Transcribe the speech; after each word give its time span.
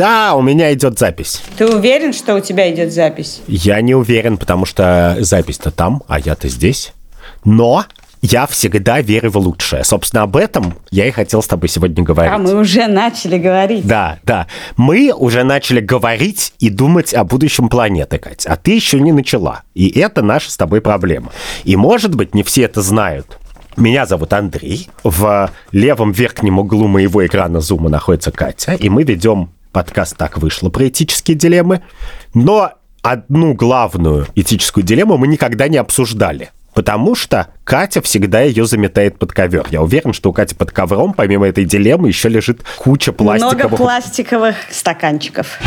Да, 0.00 0.34
у 0.34 0.40
меня 0.40 0.72
идет 0.72 0.98
запись. 0.98 1.42
Ты 1.58 1.66
уверен, 1.66 2.14
что 2.14 2.34
у 2.34 2.40
тебя 2.40 2.72
идет 2.72 2.90
запись? 2.90 3.42
Я 3.46 3.82
не 3.82 3.94
уверен, 3.94 4.38
потому 4.38 4.64
что 4.64 5.18
запись-то 5.20 5.70
там, 5.70 6.02
а 6.08 6.18
я-то 6.18 6.48
здесь. 6.48 6.94
Но 7.44 7.84
я 8.22 8.46
всегда 8.46 9.02
верю 9.02 9.30
в 9.30 9.36
лучшее. 9.36 9.84
Собственно, 9.84 10.22
об 10.22 10.38
этом 10.38 10.78
я 10.90 11.04
и 11.04 11.10
хотел 11.10 11.42
с 11.42 11.46
тобой 11.46 11.68
сегодня 11.68 12.02
говорить. 12.02 12.32
А 12.32 12.38
мы 12.38 12.58
уже 12.58 12.86
начали 12.86 13.36
говорить. 13.36 13.86
Да, 13.86 14.18
да. 14.24 14.46
Мы 14.78 15.12
уже 15.14 15.44
начали 15.44 15.80
говорить 15.80 16.54
и 16.60 16.70
думать 16.70 17.12
о 17.12 17.24
будущем 17.24 17.68
планеты, 17.68 18.16
Катя. 18.16 18.54
А 18.54 18.56
ты 18.56 18.70
еще 18.70 19.00
не 19.00 19.12
начала. 19.12 19.64
И 19.74 19.90
это 20.00 20.22
наша 20.22 20.50
с 20.50 20.56
тобой 20.56 20.80
проблема. 20.80 21.30
И, 21.64 21.76
может 21.76 22.14
быть, 22.14 22.34
не 22.34 22.42
все 22.42 22.62
это 22.62 22.80
знают. 22.80 23.36
Меня 23.76 24.06
зовут 24.06 24.32
Андрей. 24.32 24.88
В 25.04 25.50
левом 25.72 26.12
верхнем 26.12 26.58
углу 26.58 26.86
моего 26.86 27.26
экрана 27.26 27.60
зума 27.60 27.90
находится 27.90 28.32
Катя. 28.32 28.72
И 28.72 28.88
мы 28.88 29.02
ведем 29.02 29.50
подкаст 29.72 30.16
«Так 30.16 30.38
вышло» 30.38 30.70
про 30.70 30.88
этические 30.88 31.36
дилеммы. 31.36 31.82
Но 32.34 32.72
одну 33.02 33.54
главную 33.54 34.26
этическую 34.34 34.84
дилемму 34.84 35.16
мы 35.16 35.26
никогда 35.26 35.68
не 35.68 35.76
обсуждали– 35.78 36.50
Потому 36.74 37.14
что 37.14 37.48
Катя 37.64 38.00
всегда 38.00 38.42
ее 38.42 38.64
заметает 38.64 39.18
под 39.18 39.32
ковер. 39.32 39.66
Я 39.70 39.82
уверен, 39.82 40.12
что 40.12 40.30
у 40.30 40.32
Кати 40.32 40.54
под 40.54 40.70
ковром, 40.70 41.14
помимо 41.14 41.46
этой 41.46 41.64
дилеммы, 41.64 42.08
еще 42.08 42.28
лежит 42.28 42.62
куча 42.78 43.12
пластиковых... 43.12 43.64
Много 43.64 43.76
пластиковых 43.76 44.56
стаканчиков. 44.70 45.58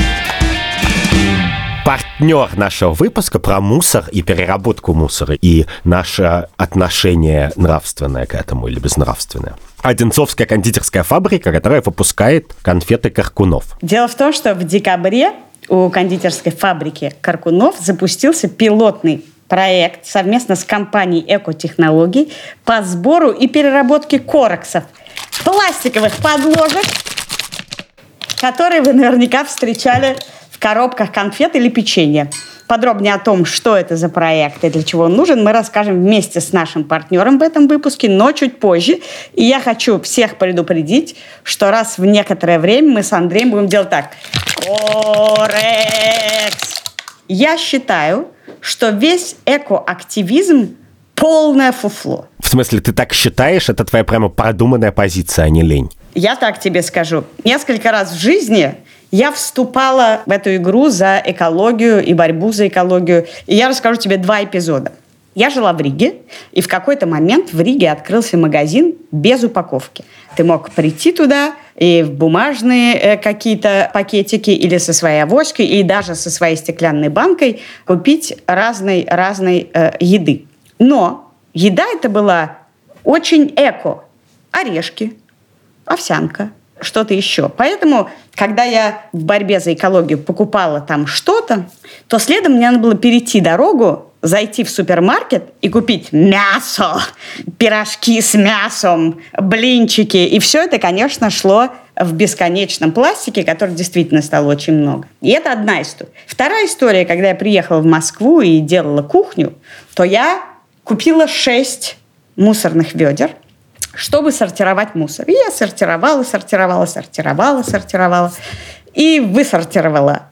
Партнер 1.85 2.49
нашего 2.55 2.93
выпуска 2.93 3.39
про 3.39 3.59
мусор 3.59 4.05
и 4.09 4.21
переработку 4.21 4.93
мусора 4.93 5.35
и 5.35 5.65
наше 5.83 6.47
отношение 6.55 7.51
нравственное 7.57 8.25
к 8.25 8.35
этому 8.35 8.69
или 8.69 8.79
безнравственное. 8.79 9.57
Одинцовская 9.81 10.47
кондитерская 10.47 11.03
фабрика, 11.03 11.51
которая 11.51 11.81
выпускает 11.81 12.53
конфеты 12.61 13.09
Каркунов. 13.09 13.77
Дело 13.81 14.07
в 14.07 14.15
том, 14.15 14.31
что 14.31 14.55
в 14.55 14.63
декабре 14.63 15.33
у 15.67 15.89
кондитерской 15.89 16.53
фабрики 16.53 17.13
Каркунов 17.19 17.75
запустился 17.81 18.47
пилотный 18.47 19.25
проект 19.49 20.05
совместно 20.05 20.55
с 20.55 20.63
компанией 20.63 21.25
«Экотехнологий» 21.27 22.31
по 22.63 22.81
сбору 22.81 23.31
и 23.31 23.47
переработке 23.47 24.19
короксов, 24.19 24.85
пластиковых 25.43 26.13
подложек, 26.15 26.85
которые 28.39 28.81
вы 28.81 28.93
наверняка 28.93 29.43
встречали 29.43 30.15
коробках 30.63 31.11
конфет 31.11 31.57
или 31.57 31.67
печенья. 31.67 32.29
Подробнее 32.67 33.13
о 33.15 33.19
том, 33.19 33.43
что 33.43 33.75
это 33.75 33.97
за 33.97 34.07
проект 34.07 34.63
и 34.63 34.69
для 34.69 34.81
чего 34.81 35.03
он 35.03 35.15
нужен, 35.15 35.43
мы 35.43 35.51
расскажем 35.51 35.95
вместе 35.95 36.39
с 36.39 36.53
нашим 36.53 36.85
партнером 36.85 37.37
в 37.37 37.41
этом 37.41 37.67
выпуске, 37.67 38.09
но 38.09 38.31
чуть 38.31 38.61
позже. 38.61 38.99
И 39.33 39.43
я 39.43 39.59
хочу 39.59 39.99
всех 39.99 40.37
предупредить, 40.37 41.17
что 41.43 41.69
раз 41.69 41.97
в 41.97 42.05
некоторое 42.05 42.59
время 42.59 42.93
мы 42.93 43.03
с 43.03 43.11
Андреем 43.11 43.51
будем 43.51 43.67
делать 43.67 43.89
так. 43.89 44.11
Корекс. 44.55 45.73
Я 47.27 47.57
считаю, 47.57 48.29
что 48.61 48.89
весь 48.89 49.35
экоактивизм 49.45 50.77
полное 51.15 51.73
фуфло. 51.73 52.27
В 52.39 52.47
смысле, 52.47 52.79
ты 52.79 52.93
так 52.93 53.11
считаешь? 53.11 53.67
Это 53.67 53.83
твоя 53.83 54.05
прямо 54.05 54.29
продуманная 54.29 54.93
позиция, 54.93 55.43
а 55.45 55.49
не 55.49 55.61
лень? 55.61 55.91
Я 56.15 56.37
так 56.37 56.59
тебе 56.59 56.83
скажу. 56.83 57.25
Несколько 57.43 57.91
раз 57.91 58.13
в 58.13 58.19
жизни 58.19 58.75
я 59.13 59.31
вступала 59.31 60.23
в 60.25 60.31
эту 60.31 60.55
игру 60.55 60.89
за 60.89 61.21
экологию 61.23 62.03
и 62.03 62.15
борьбу 62.15 62.51
за 62.51 62.67
экологию. 62.67 63.27
И 63.45 63.55
я 63.55 63.69
расскажу 63.69 64.01
тебе 64.01 64.17
два 64.17 64.43
эпизода. 64.43 64.91
Я 65.35 65.51
жила 65.51 65.71
в 65.71 65.79
Риге, 65.79 66.15
и 66.51 66.61
в 66.61 66.67
какой-то 66.67 67.05
момент 67.05 67.53
в 67.53 67.61
Риге 67.61 67.91
открылся 67.91 68.37
магазин 68.37 68.95
без 69.11 69.43
упаковки. 69.43 70.03
Ты 70.35 70.43
мог 70.43 70.71
прийти 70.71 71.11
туда 71.11 71.53
и 71.75 72.01
в 72.01 72.11
бумажные 72.11 72.95
э, 72.95 73.17
какие-то 73.17 73.91
пакетики 73.93 74.49
или 74.49 74.79
со 74.79 74.93
своей 74.93 75.21
авоськой, 75.21 75.67
и 75.67 75.83
даже 75.83 76.15
со 76.15 76.31
своей 76.31 76.55
стеклянной 76.55 77.09
банкой 77.09 77.61
купить 77.85 78.35
разной, 78.47 79.05
разной 79.07 79.69
э, 79.75 79.91
еды. 79.99 80.47
Но 80.79 81.31
еда 81.53 81.85
это 81.93 82.09
была 82.09 82.57
очень 83.03 83.53
эко. 83.55 84.05
Орешки, 84.49 85.15
овсянка, 85.85 86.49
что-то 86.83 87.13
еще. 87.13 87.49
Поэтому, 87.49 88.09
когда 88.35 88.63
я 88.63 89.01
в 89.11 89.23
борьбе 89.23 89.59
за 89.59 89.73
экологию 89.73 90.19
покупала 90.19 90.81
там 90.81 91.07
что-то, 91.07 91.65
то 92.07 92.19
следом 92.19 92.53
мне 92.53 92.69
надо 92.69 92.83
было 92.83 92.95
перейти 92.95 93.41
дорогу 93.41 94.09
зайти 94.23 94.63
в 94.63 94.69
супермаркет 94.69 95.43
и 95.61 95.69
купить 95.69 96.13
мясо, 96.13 97.01
пирожки 97.57 98.21
с 98.21 98.33
мясом, 98.35 99.19
блинчики. 99.37 100.17
И 100.17 100.39
все 100.39 100.63
это, 100.63 100.79
конечно, 100.79 101.29
шло 101.29 101.69
в 101.97 102.13
бесконечном 102.13 102.93
пластике, 102.93 103.43
который 103.43 103.75
действительно 103.75 104.21
стало 104.21 104.49
очень 104.49 104.73
много. 104.73 105.07
И 105.21 105.29
это 105.29 105.51
одна 105.51 105.81
история. 105.81 106.11
Вторая 106.25 106.65
история, 106.65 107.05
когда 107.05 107.29
я 107.29 107.35
приехала 107.35 107.81
в 107.81 107.85
Москву 107.85 108.39
и 108.39 108.59
делала 108.59 109.01
кухню, 109.03 109.53
то 109.93 110.03
я 110.03 110.41
купила 110.85 111.27
шесть 111.27 111.97
мусорных 112.37 112.95
ведер, 112.95 113.31
чтобы 113.93 114.31
сортировать 114.31 114.95
мусор. 114.95 115.25
И 115.27 115.33
я 115.33 115.51
сортировала, 115.51 116.23
сортировала, 116.23 116.85
сортировала, 116.85 117.63
сортировала. 117.63 118.31
И 118.93 119.19
высортировала 119.19 120.23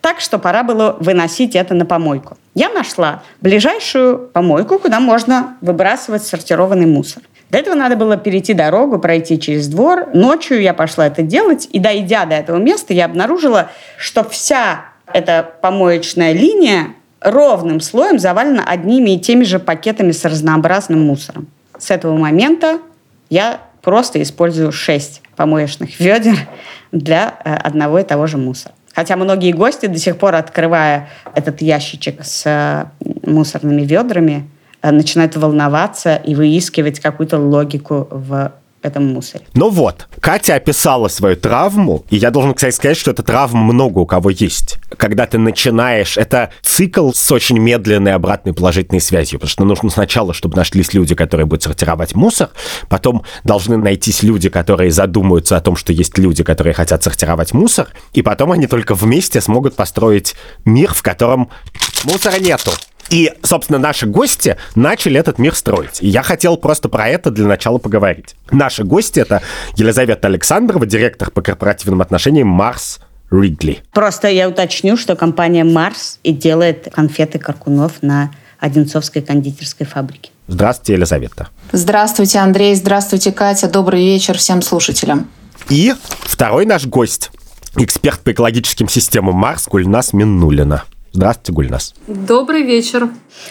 так, 0.00 0.20
что 0.20 0.38
пора 0.38 0.62
было 0.62 0.96
выносить 0.98 1.54
это 1.54 1.74
на 1.74 1.84
помойку. 1.84 2.36
Я 2.54 2.70
нашла 2.70 3.22
ближайшую 3.40 4.18
помойку, 4.18 4.78
куда 4.78 5.00
можно 5.00 5.56
выбрасывать 5.60 6.22
сортированный 6.24 6.86
мусор. 6.86 7.22
Для 7.50 7.60
этого 7.60 7.74
надо 7.74 7.96
было 7.96 8.16
перейти 8.16 8.54
дорогу, 8.54 8.98
пройти 8.98 9.38
через 9.38 9.68
двор. 9.68 10.08
Ночью 10.14 10.60
я 10.60 10.72
пошла 10.72 11.06
это 11.06 11.22
делать, 11.22 11.68
и 11.72 11.78
дойдя 11.78 12.24
до 12.24 12.36
этого 12.36 12.58
места, 12.58 12.94
я 12.94 13.06
обнаружила, 13.06 13.70
что 13.96 14.22
вся 14.24 14.84
эта 15.12 15.48
помоечная 15.60 16.32
линия 16.32 16.94
ровным 17.20 17.80
слоем 17.80 18.18
завалена 18.18 18.64
одними 18.64 19.10
и 19.10 19.20
теми 19.20 19.44
же 19.44 19.58
пакетами 19.58 20.12
с 20.12 20.24
разнообразным 20.24 21.04
мусором. 21.04 21.48
С 21.76 21.90
этого 21.90 22.16
момента 22.16 22.78
я 23.30 23.60
просто 23.80 24.20
использую 24.20 24.72
шесть 24.72 25.22
помоечных 25.36 25.98
ведер 26.00 26.36
для 26.92 27.34
э, 27.44 27.54
одного 27.54 27.98
и 27.98 28.02
того 28.02 28.26
же 28.26 28.36
мусора. 28.36 28.74
Хотя 28.94 29.16
многие 29.16 29.52
гости 29.52 29.86
до 29.86 29.98
сих 29.98 30.18
пор, 30.18 30.34
открывая 30.34 31.08
этот 31.34 31.62
ящичек 31.62 32.24
с 32.24 32.42
э, 32.44 32.86
мусорными 33.24 33.82
ведрами, 33.82 34.50
э, 34.82 34.90
начинают 34.90 35.36
волноваться 35.36 36.16
и 36.16 36.34
выискивать 36.34 37.00
какую-то 37.00 37.38
логику 37.38 38.08
в 38.10 38.52
этом 38.82 39.12
мусоре. 39.12 39.44
Ну 39.54 39.70
вот, 39.70 40.08
Катя 40.20 40.54
описала 40.54 41.08
свою 41.08 41.36
травму, 41.36 42.04
и 42.10 42.16
я 42.16 42.30
должен, 42.30 42.54
кстати, 42.54 42.74
сказать, 42.74 42.96
что 42.96 43.10
эта 43.10 43.22
травма 43.22 43.62
много 43.62 43.98
у 43.98 44.06
кого 44.06 44.30
есть. 44.30 44.78
Когда 44.96 45.26
ты 45.26 45.38
начинаешь, 45.38 46.16
это 46.16 46.50
цикл 46.62 47.12
с 47.12 47.30
очень 47.32 47.58
медленной 47.58 48.14
обратной 48.14 48.54
положительной 48.54 49.00
связью, 49.00 49.38
потому 49.38 49.50
что 49.50 49.64
нужно 49.64 49.90
сначала, 49.90 50.32
чтобы 50.34 50.56
нашлись 50.56 50.94
люди, 50.94 51.14
которые 51.14 51.46
будут 51.46 51.62
сортировать 51.62 52.14
мусор, 52.14 52.50
потом 52.88 53.24
должны 53.44 53.76
найтись 53.76 54.22
люди, 54.22 54.48
которые 54.48 54.90
задумаются 54.90 55.56
о 55.56 55.60
том, 55.60 55.76
что 55.76 55.92
есть 55.92 56.18
люди, 56.18 56.42
которые 56.42 56.74
хотят 56.74 57.02
сортировать 57.02 57.52
мусор, 57.52 57.88
и 58.12 58.22
потом 58.22 58.52
они 58.52 58.66
только 58.66 58.94
вместе 58.94 59.40
смогут 59.40 59.76
построить 59.76 60.34
мир, 60.64 60.92
в 60.94 61.02
котором 61.02 61.50
мусора 62.04 62.38
нету. 62.38 62.72
И, 63.10 63.32
собственно, 63.42 63.78
наши 63.78 64.06
гости 64.06 64.56
начали 64.76 65.18
этот 65.18 65.38
мир 65.38 65.54
строить. 65.54 65.98
И 66.00 66.08
я 66.08 66.22
хотел 66.22 66.56
просто 66.56 66.88
про 66.88 67.08
это 67.08 67.30
для 67.30 67.46
начала 67.46 67.78
поговорить. 67.78 68.36
Наши 68.52 68.84
гости— 68.84 69.18
это 69.20 69.42
Елизавета 69.76 70.28
Александрова, 70.28 70.86
директор 70.86 71.30
по 71.30 71.42
корпоративным 71.42 72.00
отношениям 72.00 72.46
«Марс 72.46 73.00
Ридли». 73.30 73.82
Просто 73.92 74.28
я 74.28 74.48
уточню, 74.48 74.96
что 74.96 75.16
компания 75.16 75.64
«Марс» 75.64 76.20
и 76.22 76.32
делает 76.32 76.88
конфеты 76.92 77.40
Каркунов 77.40 78.02
на 78.02 78.30
Одинцовской 78.60 79.22
кондитерской 79.22 79.86
фабрике. 79.86 80.30
Здравствуйте, 80.46 80.92
Елизавета. 80.92 81.48
Здравствуйте, 81.72 82.38
Андрей. 82.38 82.74
Здравствуйте, 82.74 83.32
Катя. 83.32 83.68
Добрый 83.68 84.04
вечер 84.04 84.36
всем 84.36 84.62
слушателям. 84.62 85.28
И 85.68 85.94
второй 86.22 86.66
наш 86.66 86.86
гость— 86.86 87.30
эксперт 87.76 88.20
по 88.20 88.32
экологическим 88.32 88.88
системам 88.88 89.34
Марс 89.34 89.66
Гульнас 89.66 90.12
Миннулина. 90.12 90.84
Здравствуйте, 91.12 91.52
Гульнас. 91.52 91.94
Добрый 92.06 92.62
вечер. 92.62 93.08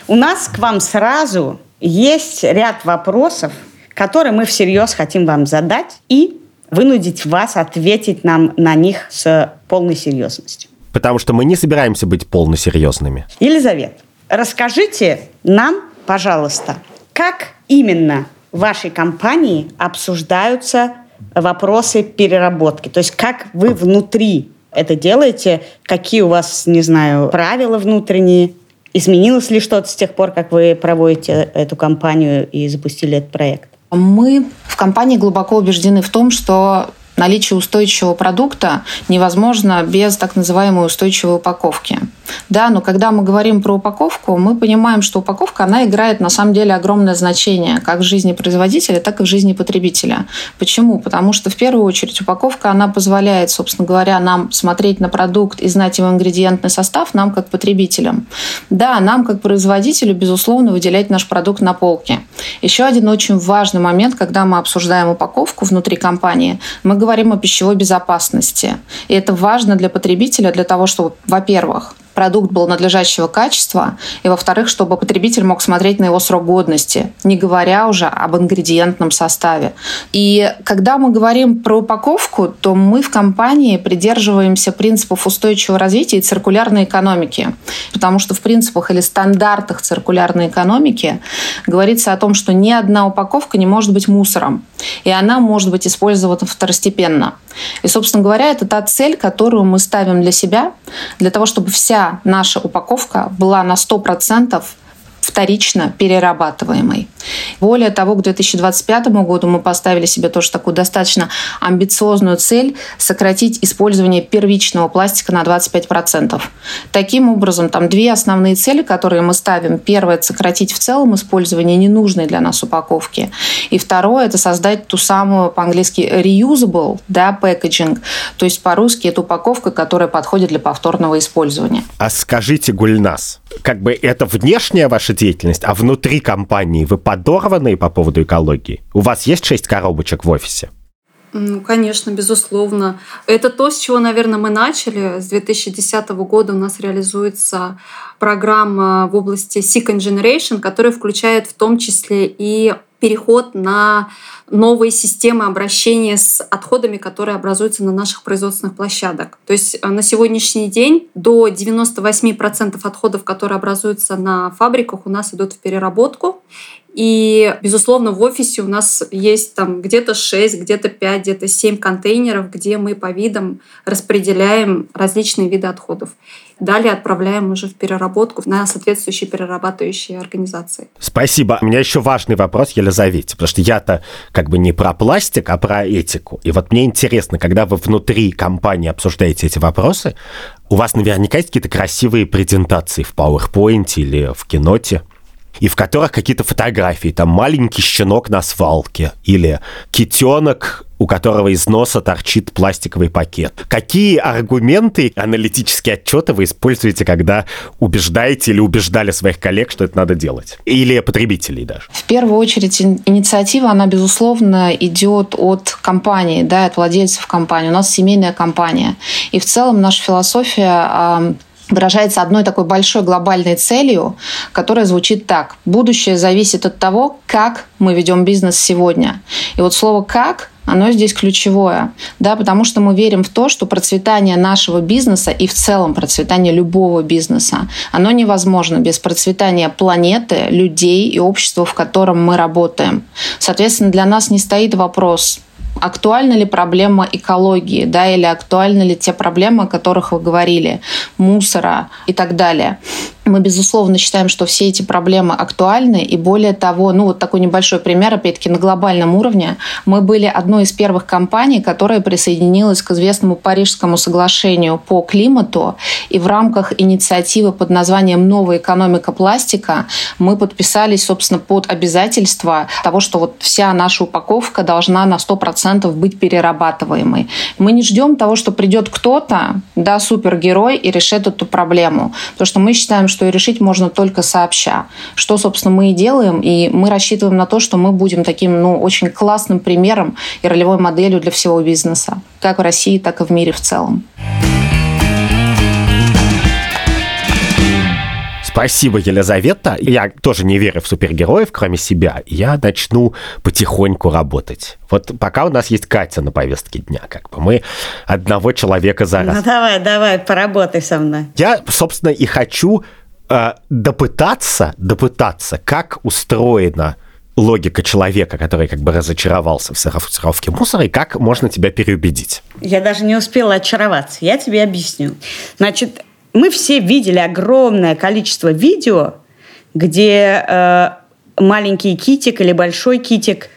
У 0.07 0.15
нас 0.15 0.47
к 0.47 0.59
вам 0.59 0.79
сразу 0.79 1.59
есть 1.79 2.43
ряд 2.43 2.85
вопросов, 2.85 3.51
которые 3.93 4.31
мы 4.31 4.45
всерьез 4.45 4.93
хотим 4.93 5.25
вам 5.25 5.45
задать 5.45 5.99
и 6.07 6.39
вынудить 6.71 7.25
вас 7.25 7.57
ответить 7.57 8.23
нам 8.23 8.53
на 8.57 8.75
них 8.75 9.07
с 9.09 9.53
полной 9.67 9.95
серьезностью. 9.95 10.69
Потому 10.93 11.19
что 11.19 11.33
мы 11.33 11.45
не 11.45 11.55
собираемся 11.55 12.05
быть 12.05 12.27
полно 12.27 12.55
серьезными. 12.55 13.27
Елизавета, 13.39 14.01
расскажите 14.29 15.21
нам, 15.43 15.81
пожалуйста, 16.05 16.77
как 17.13 17.49
именно 17.67 18.25
в 18.51 18.59
вашей 18.59 18.89
компании 18.89 19.71
обсуждаются 19.77 20.93
вопросы 21.35 22.03
переработки? 22.03 22.89
То 22.89 22.99
есть 22.99 23.11
как 23.11 23.47
вы 23.53 23.73
внутри 23.73 24.51
это 24.71 24.95
делаете, 24.95 25.61
какие 25.83 26.21
у 26.21 26.27
вас, 26.27 26.67
не 26.67 26.81
знаю, 26.81 27.29
правила 27.29 27.77
внутренние, 27.77 28.53
изменилось 28.93 29.49
ли 29.49 29.59
что-то 29.59 29.87
с 29.87 29.95
тех 29.95 30.13
пор, 30.13 30.31
как 30.31 30.51
вы 30.51 30.77
проводите 30.79 31.49
эту 31.53 31.75
кампанию 31.75 32.47
и 32.49 32.67
запустили 32.67 33.17
этот 33.17 33.31
проект? 33.31 33.69
Мы 33.91 34.45
в 34.65 34.75
компании 34.77 35.17
глубоко 35.17 35.57
убеждены 35.57 36.01
в 36.01 36.09
том, 36.09 36.29
что 36.31 36.91
наличие 37.17 37.57
устойчивого 37.57 38.13
продукта 38.13 38.83
невозможно 39.07 39.83
без 39.83 40.15
так 40.17 40.35
называемой 40.35 40.85
устойчивой 40.85 41.35
упаковки. 41.35 41.99
Да, 42.49 42.69
но 42.69 42.81
когда 42.81 43.11
мы 43.11 43.23
говорим 43.23 43.61
про 43.61 43.73
упаковку, 43.75 44.37
мы 44.37 44.55
понимаем, 44.55 45.01
что 45.01 45.19
упаковка, 45.19 45.63
она 45.63 45.85
играет 45.85 46.19
на 46.19 46.29
самом 46.29 46.53
деле 46.53 46.73
огромное 46.73 47.15
значение 47.15 47.79
как 47.79 47.99
в 47.99 48.03
жизни 48.03 48.33
производителя, 48.33 48.99
так 48.99 49.19
и 49.19 49.23
в 49.23 49.25
жизни 49.25 49.53
потребителя. 49.53 50.25
Почему? 50.57 50.99
Потому 50.99 51.33
что 51.33 51.49
в 51.49 51.55
первую 51.55 51.83
очередь 51.83 52.21
упаковка, 52.21 52.71
она 52.71 52.87
позволяет, 52.87 53.49
собственно 53.49 53.87
говоря, 53.87 54.19
нам 54.19 54.51
смотреть 54.51 54.99
на 54.99 55.09
продукт 55.09 55.59
и 55.59 55.67
знать 55.67 55.97
его 55.97 56.09
ингредиентный 56.09 56.69
состав, 56.69 57.13
нам 57.13 57.31
как 57.31 57.47
потребителям. 57.47 58.27
Да, 58.69 58.99
нам 58.99 59.25
как 59.25 59.41
производителю, 59.41 60.15
безусловно, 60.15 60.71
выделять 60.71 61.09
наш 61.09 61.27
продукт 61.27 61.61
на 61.61 61.73
полке. 61.73 62.19
Еще 62.61 62.83
один 62.83 63.07
очень 63.07 63.37
важный 63.37 63.81
момент, 63.81 64.15
когда 64.15 64.45
мы 64.45 64.57
обсуждаем 64.57 65.09
упаковку 65.09 65.65
внутри 65.65 65.95
компании, 65.95 66.59
мы 66.83 66.95
говорим 66.95 67.33
о 67.33 67.37
пищевой 67.37 67.75
безопасности. 67.75 68.77
И 69.07 69.13
это 69.13 69.33
важно 69.33 69.75
для 69.75 69.89
потребителя, 69.89 70.51
для 70.51 70.63
того, 70.63 70.87
чтобы, 70.87 71.13
во-первых, 71.27 71.95
продукт 72.19 72.51
был 72.51 72.67
надлежащего 72.67 73.27
качества, 73.27 73.97
и, 74.23 74.27
во-вторых, 74.27 74.67
чтобы 74.67 74.97
потребитель 74.97 75.45
мог 75.45 75.61
смотреть 75.61 75.99
на 75.99 76.05
его 76.05 76.19
срок 76.19 76.43
годности, 76.43 77.13
не 77.23 77.37
говоря 77.37 77.87
уже 77.87 78.07
об 78.07 78.35
ингредиентном 78.35 79.09
составе. 79.09 79.71
И 80.11 80.53
когда 80.65 80.97
мы 80.97 81.11
говорим 81.11 81.63
про 81.63 81.77
упаковку, 81.77 82.49
то 82.49 82.75
мы 82.75 83.01
в 83.01 83.09
компании 83.09 83.77
придерживаемся 83.77 84.73
принципов 84.73 85.25
устойчивого 85.25 85.79
развития 85.79 86.17
и 86.17 86.21
циркулярной 86.21 86.83
экономики, 86.83 87.55
потому 87.93 88.19
что 88.19 88.33
в 88.33 88.41
принципах 88.41 88.91
или 88.91 88.99
стандартах 88.99 89.81
циркулярной 89.81 90.47
экономики 90.47 91.21
говорится 91.67 92.11
о 92.11 92.17
том, 92.17 92.33
что 92.33 92.51
ни 92.51 92.69
одна 92.69 93.07
упаковка 93.07 93.57
не 93.57 93.65
может 93.65 93.93
быть 93.93 94.09
мусором, 94.09 94.65
и 95.05 95.09
она 95.09 95.39
может 95.39 95.71
быть 95.71 95.87
использована 95.87 96.45
второстепенно. 96.45 97.35
И, 97.83 97.87
собственно 97.87 98.23
говоря, 98.23 98.51
это 98.51 98.65
та 98.65 98.81
цель, 98.81 99.17
которую 99.17 99.63
мы 99.63 99.79
ставим 99.79 100.21
для 100.21 100.31
себя, 100.31 100.73
для 101.19 101.31
того, 101.31 101.45
чтобы 101.45 101.69
вся 101.71 102.19
наша 102.23 102.59
упаковка 102.59 103.31
была 103.37 103.63
на 103.63 103.73
100% 103.73 104.63
вторично 105.29 105.93
перерабатываемой. 105.97 107.07
Более 107.59 107.91
того, 107.91 108.15
к 108.15 108.21
2025 108.23 109.07
году 109.07 109.47
мы 109.47 109.59
поставили 109.59 110.05
себе 110.05 110.29
тоже 110.29 110.51
такую 110.51 110.73
достаточно 110.73 111.29
амбициозную 111.61 112.37
цель 112.37 112.75
сократить 112.97 113.59
использование 113.61 114.21
первичного 114.23 114.87
пластика 114.87 115.31
на 115.31 115.43
25%. 115.43 116.41
Таким 116.91 117.29
образом, 117.29 117.69
там 117.69 117.89
две 117.89 118.11
основные 118.11 118.55
цели, 118.55 118.81
которые 118.81 119.21
мы 119.21 119.33
ставим. 119.33 119.77
Первое– 119.77 120.19
сократить 120.21 120.73
в 120.73 120.79
целом 120.79 121.13
использование 121.13 121.77
ненужной 121.77 122.25
для 122.25 122.41
нас 122.41 122.63
упаковки. 122.63 123.31
И 123.69 123.77
второе– 123.77 124.25
это 124.27 124.37
создать 124.37 124.87
ту 124.87 124.97
самую 124.97 125.51
по-английски 125.51 126.01
reusable 126.01 126.99
да, 127.07 127.37
packaging, 127.39 127.99
то 128.37 128.45
есть 128.45 128.61
по-русски 128.61 129.07
это 129.07 129.21
упаковка, 129.21 129.71
которая 129.71 130.09
подходит 130.09 130.49
для 130.49 130.59
повторного 130.59 131.19
использования. 131.19 131.83
А 131.99 132.09
скажите, 132.09 132.71
Гульнас, 132.71 133.38
как 133.61 133.81
бы 133.81 133.93
это 133.93 134.25
внешняя 134.25 134.87
ваша 134.87 135.13
деятельность, 135.13 135.63
а 135.63 135.73
внутри 135.73 136.19
компании 136.19 136.85
вы 136.85 136.97
подорванные 136.97 137.77
по 137.77 137.89
поводу 137.89 138.23
экологии? 138.23 138.83
У 138.93 139.01
вас 139.01 139.23
есть 139.23 139.45
шесть 139.45 139.67
коробочек 139.67 140.25
в 140.25 140.29
офисе? 140.29 140.69
Ну, 141.31 141.61
конечно, 141.61 142.09
безусловно. 142.09 142.99
Это 143.27 143.49
то, 143.51 143.69
с 143.69 143.77
чего, 143.77 143.99
наверное, 143.99 144.39
мы 144.39 144.49
начали. 144.49 145.19
С 145.19 145.27
2010 145.27 146.09
года 146.09 146.53
у 146.53 146.57
нас 146.57 146.79
реализуется 146.79 147.79
программа 148.17 149.07
в 149.07 149.15
области 149.15 149.59
Second 149.59 149.97
Generation, 149.97 150.59
которая 150.59 150.91
включает 150.91 151.45
в 151.45 151.53
том 151.53 151.77
числе 151.77 152.25
и 152.25 152.73
переход 152.99 153.55
на 153.55 154.09
новые 154.49 154.91
системы 154.91 155.45
обращения 155.45 156.17
с 156.17 156.41
отходами, 156.43 156.97
которые 156.97 157.35
образуются 157.35 157.83
на 157.83 157.91
наших 157.91 158.23
производственных 158.23 158.75
площадках. 158.75 159.39
То 159.45 159.53
есть 159.53 159.77
э, 159.81 159.87
на 159.87 160.01
сегодняшний 160.01 160.69
день 160.69 161.07
до 161.15 161.47
98% 161.47 162.79
отходов, 162.83 163.23
которые 163.23 163.57
образуются 163.57 164.15
на 164.15 164.51
фабриках, 164.51 165.05
у 165.05 165.09
нас 165.09 165.33
идут 165.33 165.53
в 165.53 165.59
переработку. 165.59 166.41
И, 166.93 167.55
безусловно, 167.61 168.11
в 168.11 168.21
офисе 168.21 168.61
у 168.61 168.67
нас 168.67 169.03
есть 169.11 169.53
там 169.53 169.81
где-то 169.81 170.13
6, 170.15 170.61
где-то 170.61 170.89
5, 170.89 171.21
где-то 171.21 171.47
7 171.47 171.77
контейнеров, 171.77 172.49
где 172.51 172.77
мы 172.77 172.95
по 172.95 173.11
видам 173.11 173.59
распределяем 173.85 174.89
различные 174.93 175.49
виды 175.49 175.67
отходов. 175.67 176.09
Далее 176.59 176.91
отправляем 176.91 177.51
уже 177.51 177.67
в 177.67 177.75
переработку 177.75 178.43
на 178.45 178.67
соответствующие 178.67 179.29
перерабатывающие 179.29 180.19
организации. 180.19 180.89
Спасибо. 180.99 181.57
У 181.61 181.65
меня 181.65 181.79
еще 181.79 182.01
важный 182.01 182.35
вопрос, 182.35 182.71
Елизавете, 182.71 183.35
потому 183.35 183.47
что 183.47 183.61
я-то 183.61 184.03
как 184.31 184.49
бы 184.49 184.57
не 184.57 184.73
про 184.73 184.93
пластик, 184.93 185.49
а 185.49 185.57
про 185.57 185.85
этику. 185.85 186.39
И 186.43 186.51
вот 186.51 186.71
мне 186.71 186.83
интересно, 186.85 187.39
когда 187.39 187.65
вы 187.65 187.77
внутри 187.77 188.31
компании 188.31 188.89
обсуждаете 188.89 189.47
эти 189.47 189.57
вопросы, 189.59 190.15
у 190.69 190.75
вас 190.75 190.95
наверняка 190.95 191.37
есть 191.37 191.49
какие-то 191.49 191.69
красивые 191.69 192.25
презентации 192.25 193.03
в 193.03 193.13
PowerPoint 193.15 193.93
или 193.95 194.31
в 194.35 194.45
Киноте? 194.45 195.03
и 195.59 195.67
в 195.67 195.75
которых 195.75 196.11
какие-то 196.11 196.43
фотографии, 196.43 197.09
там 197.09 197.29
маленький 197.29 197.81
щенок 197.81 198.29
на 198.29 198.41
свалке 198.41 199.11
или 199.25 199.59
китенок 199.91 200.85
у 200.99 201.07
которого 201.07 201.47
из 201.47 201.65
носа 201.67 202.01
торчит 202.01 202.51
пластиковый 202.51 203.09
пакет. 203.09 203.65
Какие 203.67 204.17
аргументы, 204.17 205.11
аналитические 205.15 205.95
отчеты 205.95 206.33
вы 206.33 206.43
используете, 206.43 207.05
когда 207.05 207.45
убеждаете 207.79 208.51
или 208.51 208.59
убеждали 208.59 209.11
своих 209.11 209.39
коллег, 209.39 209.71
что 209.71 209.85
это 209.85 209.97
надо 209.97 210.13
делать? 210.13 210.59
Или 210.65 210.99
потребителей 210.99 211.65
даже? 211.65 211.83
В 211.91 212.03
первую 212.03 212.37
очередь 212.37 212.81
инициатива, 212.81 213.71
она, 213.71 213.87
безусловно, 213.87 214.75
идет 214.75 215.35
от 215.37 215.77
компании, 215.81 216.43
да, 216.43 216.65
от 216.65 216.77
владельцев 216.77 217.25
компании. 217.27 217.69
У 217.69 217.73
нас 217.73 217.89
семейная 217.89 218.33
компания. 218.33 218.95
И 219.31 219.39
в 219.39 219.45
целом 219.45 219.81
наша 219.81 220.03
философия 220.03 221.35
выражается 221.69 222.21
одной 222.21 222.43
такой 222.43 222.65
большой 222.65 223.03
глобальной 223.03 223.55
целью, 223.55 224.17
которая 224.51 224.85
звучит 224.85 225.27
так. 225.27 225.55
Будущее 225.65 226.17
зависит 226.17 226.65
от 226.65 226.79
того, 226.79 227.19
как 227.27 227.65
мы 227.77 227.93
ведем 227.93 228.25
бизнес 228.25 228.59
сегодня. 228.59 229.21
И 229.55 229.61
вот 229.61 229.73
слово 229.73 230.03
«как» 230.03 230.49
оно 230.71 230.91
здесь 230.91 231.13
ключевое, 231.13 231.91
да, 232.19 232.35
потому 232.35 232.63
что 232.63 232.81
мы 232.81 232.95
верим 232.95 233.23
в 233.23 233.29
то, 233.29 233.49
что 233.49 233.65
процветание 233.65 234.37
нашего 234.37 234.81
бизнеса 234.81 235.31
и 235.31 235.47
в 235.47 235.53
целом 235.53 235.93
процветание 235.93 236.53
любого 236.53 237.01
бизнеса, 237.01 237.67
оно 237.91 238.11
невозможно 238.11 238.77
без 238.77 238.99
процветания 238.99 239.69
планеты, 239.69 240.47
людей 240.49 241.09
и 241.09 241.19
общества, 241.19 241.65
в 241.65 241.73
котором 241.73 242.23
мы 242.23 242.37
работаем. 242.37 243.03
Соответственно, 243.39 243.91
для 243.91 244.05
нас 244.05 244.29
не 244.29 244.39
стоит 244.39 244.73
вопрос, 244.75 245.41
актуальна 245.81 246.33
ли 246.33 246.45
проблема 246.45 247.07
экологии, 247.11 247.85
да, 247.85 248.13
или 248.13 248.25
актуальны 248.25 248.83
ли 248.83 248.95
те 248.95 249.13
проблемы, 249.13 249.63
о 249.63 249.67
которых 249.67 250.11
вы 250.11 250.19
говорили, 250.19 250.81
мусора 251.17 251.89
и 252.07 252.13
так 252.13 252.35
далее. 252.35 252.79
Мы, 253.29 253.41
безусловно, 253.41 253.99
считаем, 253.99 254.27
что 254.27 254.47
все 254.47 254.69
эти 254.69 254.81
проблемы 254.81 255.35
актуальны, 255.35 256.01
и 256.01 256.17
более 256.17 256.53
того, 256.53 256.91
ну 256.91 257.05
вот 257.05 257.19
такой 257.19 257.39
небольшой 257.39 257.79
пример, 257.79 258.15
опять-таки, 258.15 258.49
на 258.49 258.57
глобальном 258.57 259.13
уровне. 259.13 259.57
Мы 259.85 260.01
были 260.01 260.25
одной 260.25 260.63
из 260.63 260.71
первых 260.71 261.05
компаний, 261.05 261.61
которая 261.61 261.99
присоединилась 262.01 262.81
к 262.81 262.89
известному 262.89 263.35
Парижскому 263.35 263.97
соглашению 263.97 264.81
по 264.83 265.01
климату, 265.01 265.75
и 266.09 266.17
в 266.17 266.25
рамках 266.25 266.73
инициативы 266.79 267.51
под 267.51 267.69
названием 267.69 268.27
«Новая 268.27 268.57
экономика 268.57 269.11
пластика» 269.11 269.85
мы 270.17 270.35
подписались, 270.35 271.05
собственно, 271.05 271.39
под 271.39 271.71
обязательство 271.71 272.67
того, 272.83 272.99
что 272.99 273.19
вот 273.19 273.35
вся 273.39 273.71
наша 273.73 274.05
упаковка 274.05 274.63
должна 274.63 275.05
на 275.05 275.17
100% 275.17 275.91
быть 275.91 276.19
перерабатываемой. 276.19 277.29
Мы 277.59 277.73
не 277.73 277.83
ждем 277.83 278.15
того, 278.15 278.35
что 278.35 278.51
придет 278.51 278.89
кто-то, 278.89 279.61
да, 279.75 279.99
супергерой 279.99 280.77
и 280.77 280.89
решит 280.89 281.27
эту 281.27 281.45
проблему, 281.45 282.13
потому 282.33 282.47
что 282.47 282.59
мы 282.59 282.73
считаем, 282.73 283.07
что 283.07 283.18
что 283.19 283.27
решить 283.27 283.59
можно 283.59 283.89
только 283.89 284.21
сообща. 284.21 284.85
Что, 285.13 285.37
собственно, 285.37 285.75
мы 285.75 285.91
и 285.91 285.93
делаем, 285.93 286.39
и 286.39 286.69
мы 286.69 286.89
рассчитываем 286.89 287.35
на 287.35 287.45
то, 287.45 287.59
что 287.59 287.75
мы 287.75 287.91
будем 287.91 288.23
таким, 288.23 288.61
ну, 288.61 288.79
очень 288.79 289.09
классным 289.09 289.59
примером 289.59 290.15
и 290.41 290.47
ролевой 290.47 290.77
моделью 290.77 291.19
для 291.19 291.29
всего 291.29 291.61
бизнеса, 291.61 292.21
как 292.39 292.59
в 292.59 292.61
России, 292.61 292.97
так 292.97 293.19
и 293.19 293.25
в 293.25 293.29
мире 293.29 293.51
в 293.51 293.59
целом. 293.59 294.05
Спасибо, 298.41 298.99
Елизавета. 298.99 299.77
Я 299.79 300.11
тоже 300.21 300.45
не 300.45 300.57
верю 300.57 300.81
в 300.81 300.87
супергероев, 300.87 301.49
кроме 301.51 301.77
себя. 301.77 302.23
Я 302.25 302.57
начну 302.61 303.13
потихоньку 303.43 304.09
работать. 304.09 304.77
Вот 304.89 305.11
пока 305.19 305.45
у 305.45 305.49
нас 305.49 305.67
есть 305.67 305.85
Катя 305.85 306.21
на 306.21 306.31
повестке 306.31 306.79
дня, 306.79 307.01
как 307.07 307.29
бы 307.29 307.41
мы 307.41 307.63
одного 308.05 308.51
человека 308.53 309.05
за 309.05 309.23
раз. 309.23 309.35
Ну 309.37 309.43
давай, 309.43 309.79
давай, 309.79 310.19
поработай 310.19 310.81
со 310.81 310.99
мной. 310.99 311.25
Я, 311.35 311.61
собственно, 311.67 312.09
и 312.09 312.25
хочу 312.25 312.83
допытаться, 313.69 314.73
допытаться, 314.77 315.59
как 315.63 315.99
устроена 316.03 316.95
логика 317.35 317.83
человека, 317.83 318.37
который 318.37 318.67
как 318.67 318.79
бы 318.79 318.91
разочаровался 318.91 319.73
в 319.73 319.79
сортировке 319.79 320.51
мусора, 320.51 320.85
и 320.85 320.89
как 320.89 321.15
можно 321.15 321.49
тебя 321.49 321.71
переубедить? 321.71 322.43
Я 322.61 322.81
даже 322.81 323.05
не 323.05 323.15
успела 323.15 323.55
очароваться. 323.55 324.19
Я 324.21 324.37
тебе 324.37 324.63
объясню. 324.63 325.15
Значит, 325.57 326.03
мы 326.33 326.49
все 326.49 326.79
видели 326.79 327.19
огромное 327.19 327.95
количество 327.95 328.51
видео, 328.51 329.15
где 329.73 330.43
э, 330.47 330.89
маленький 331.37 331.95
китик 331.95 332.41
или 332.41 332.51
большой 332.51 332.97
китик 332.99 333.45
э, 333.45 333.49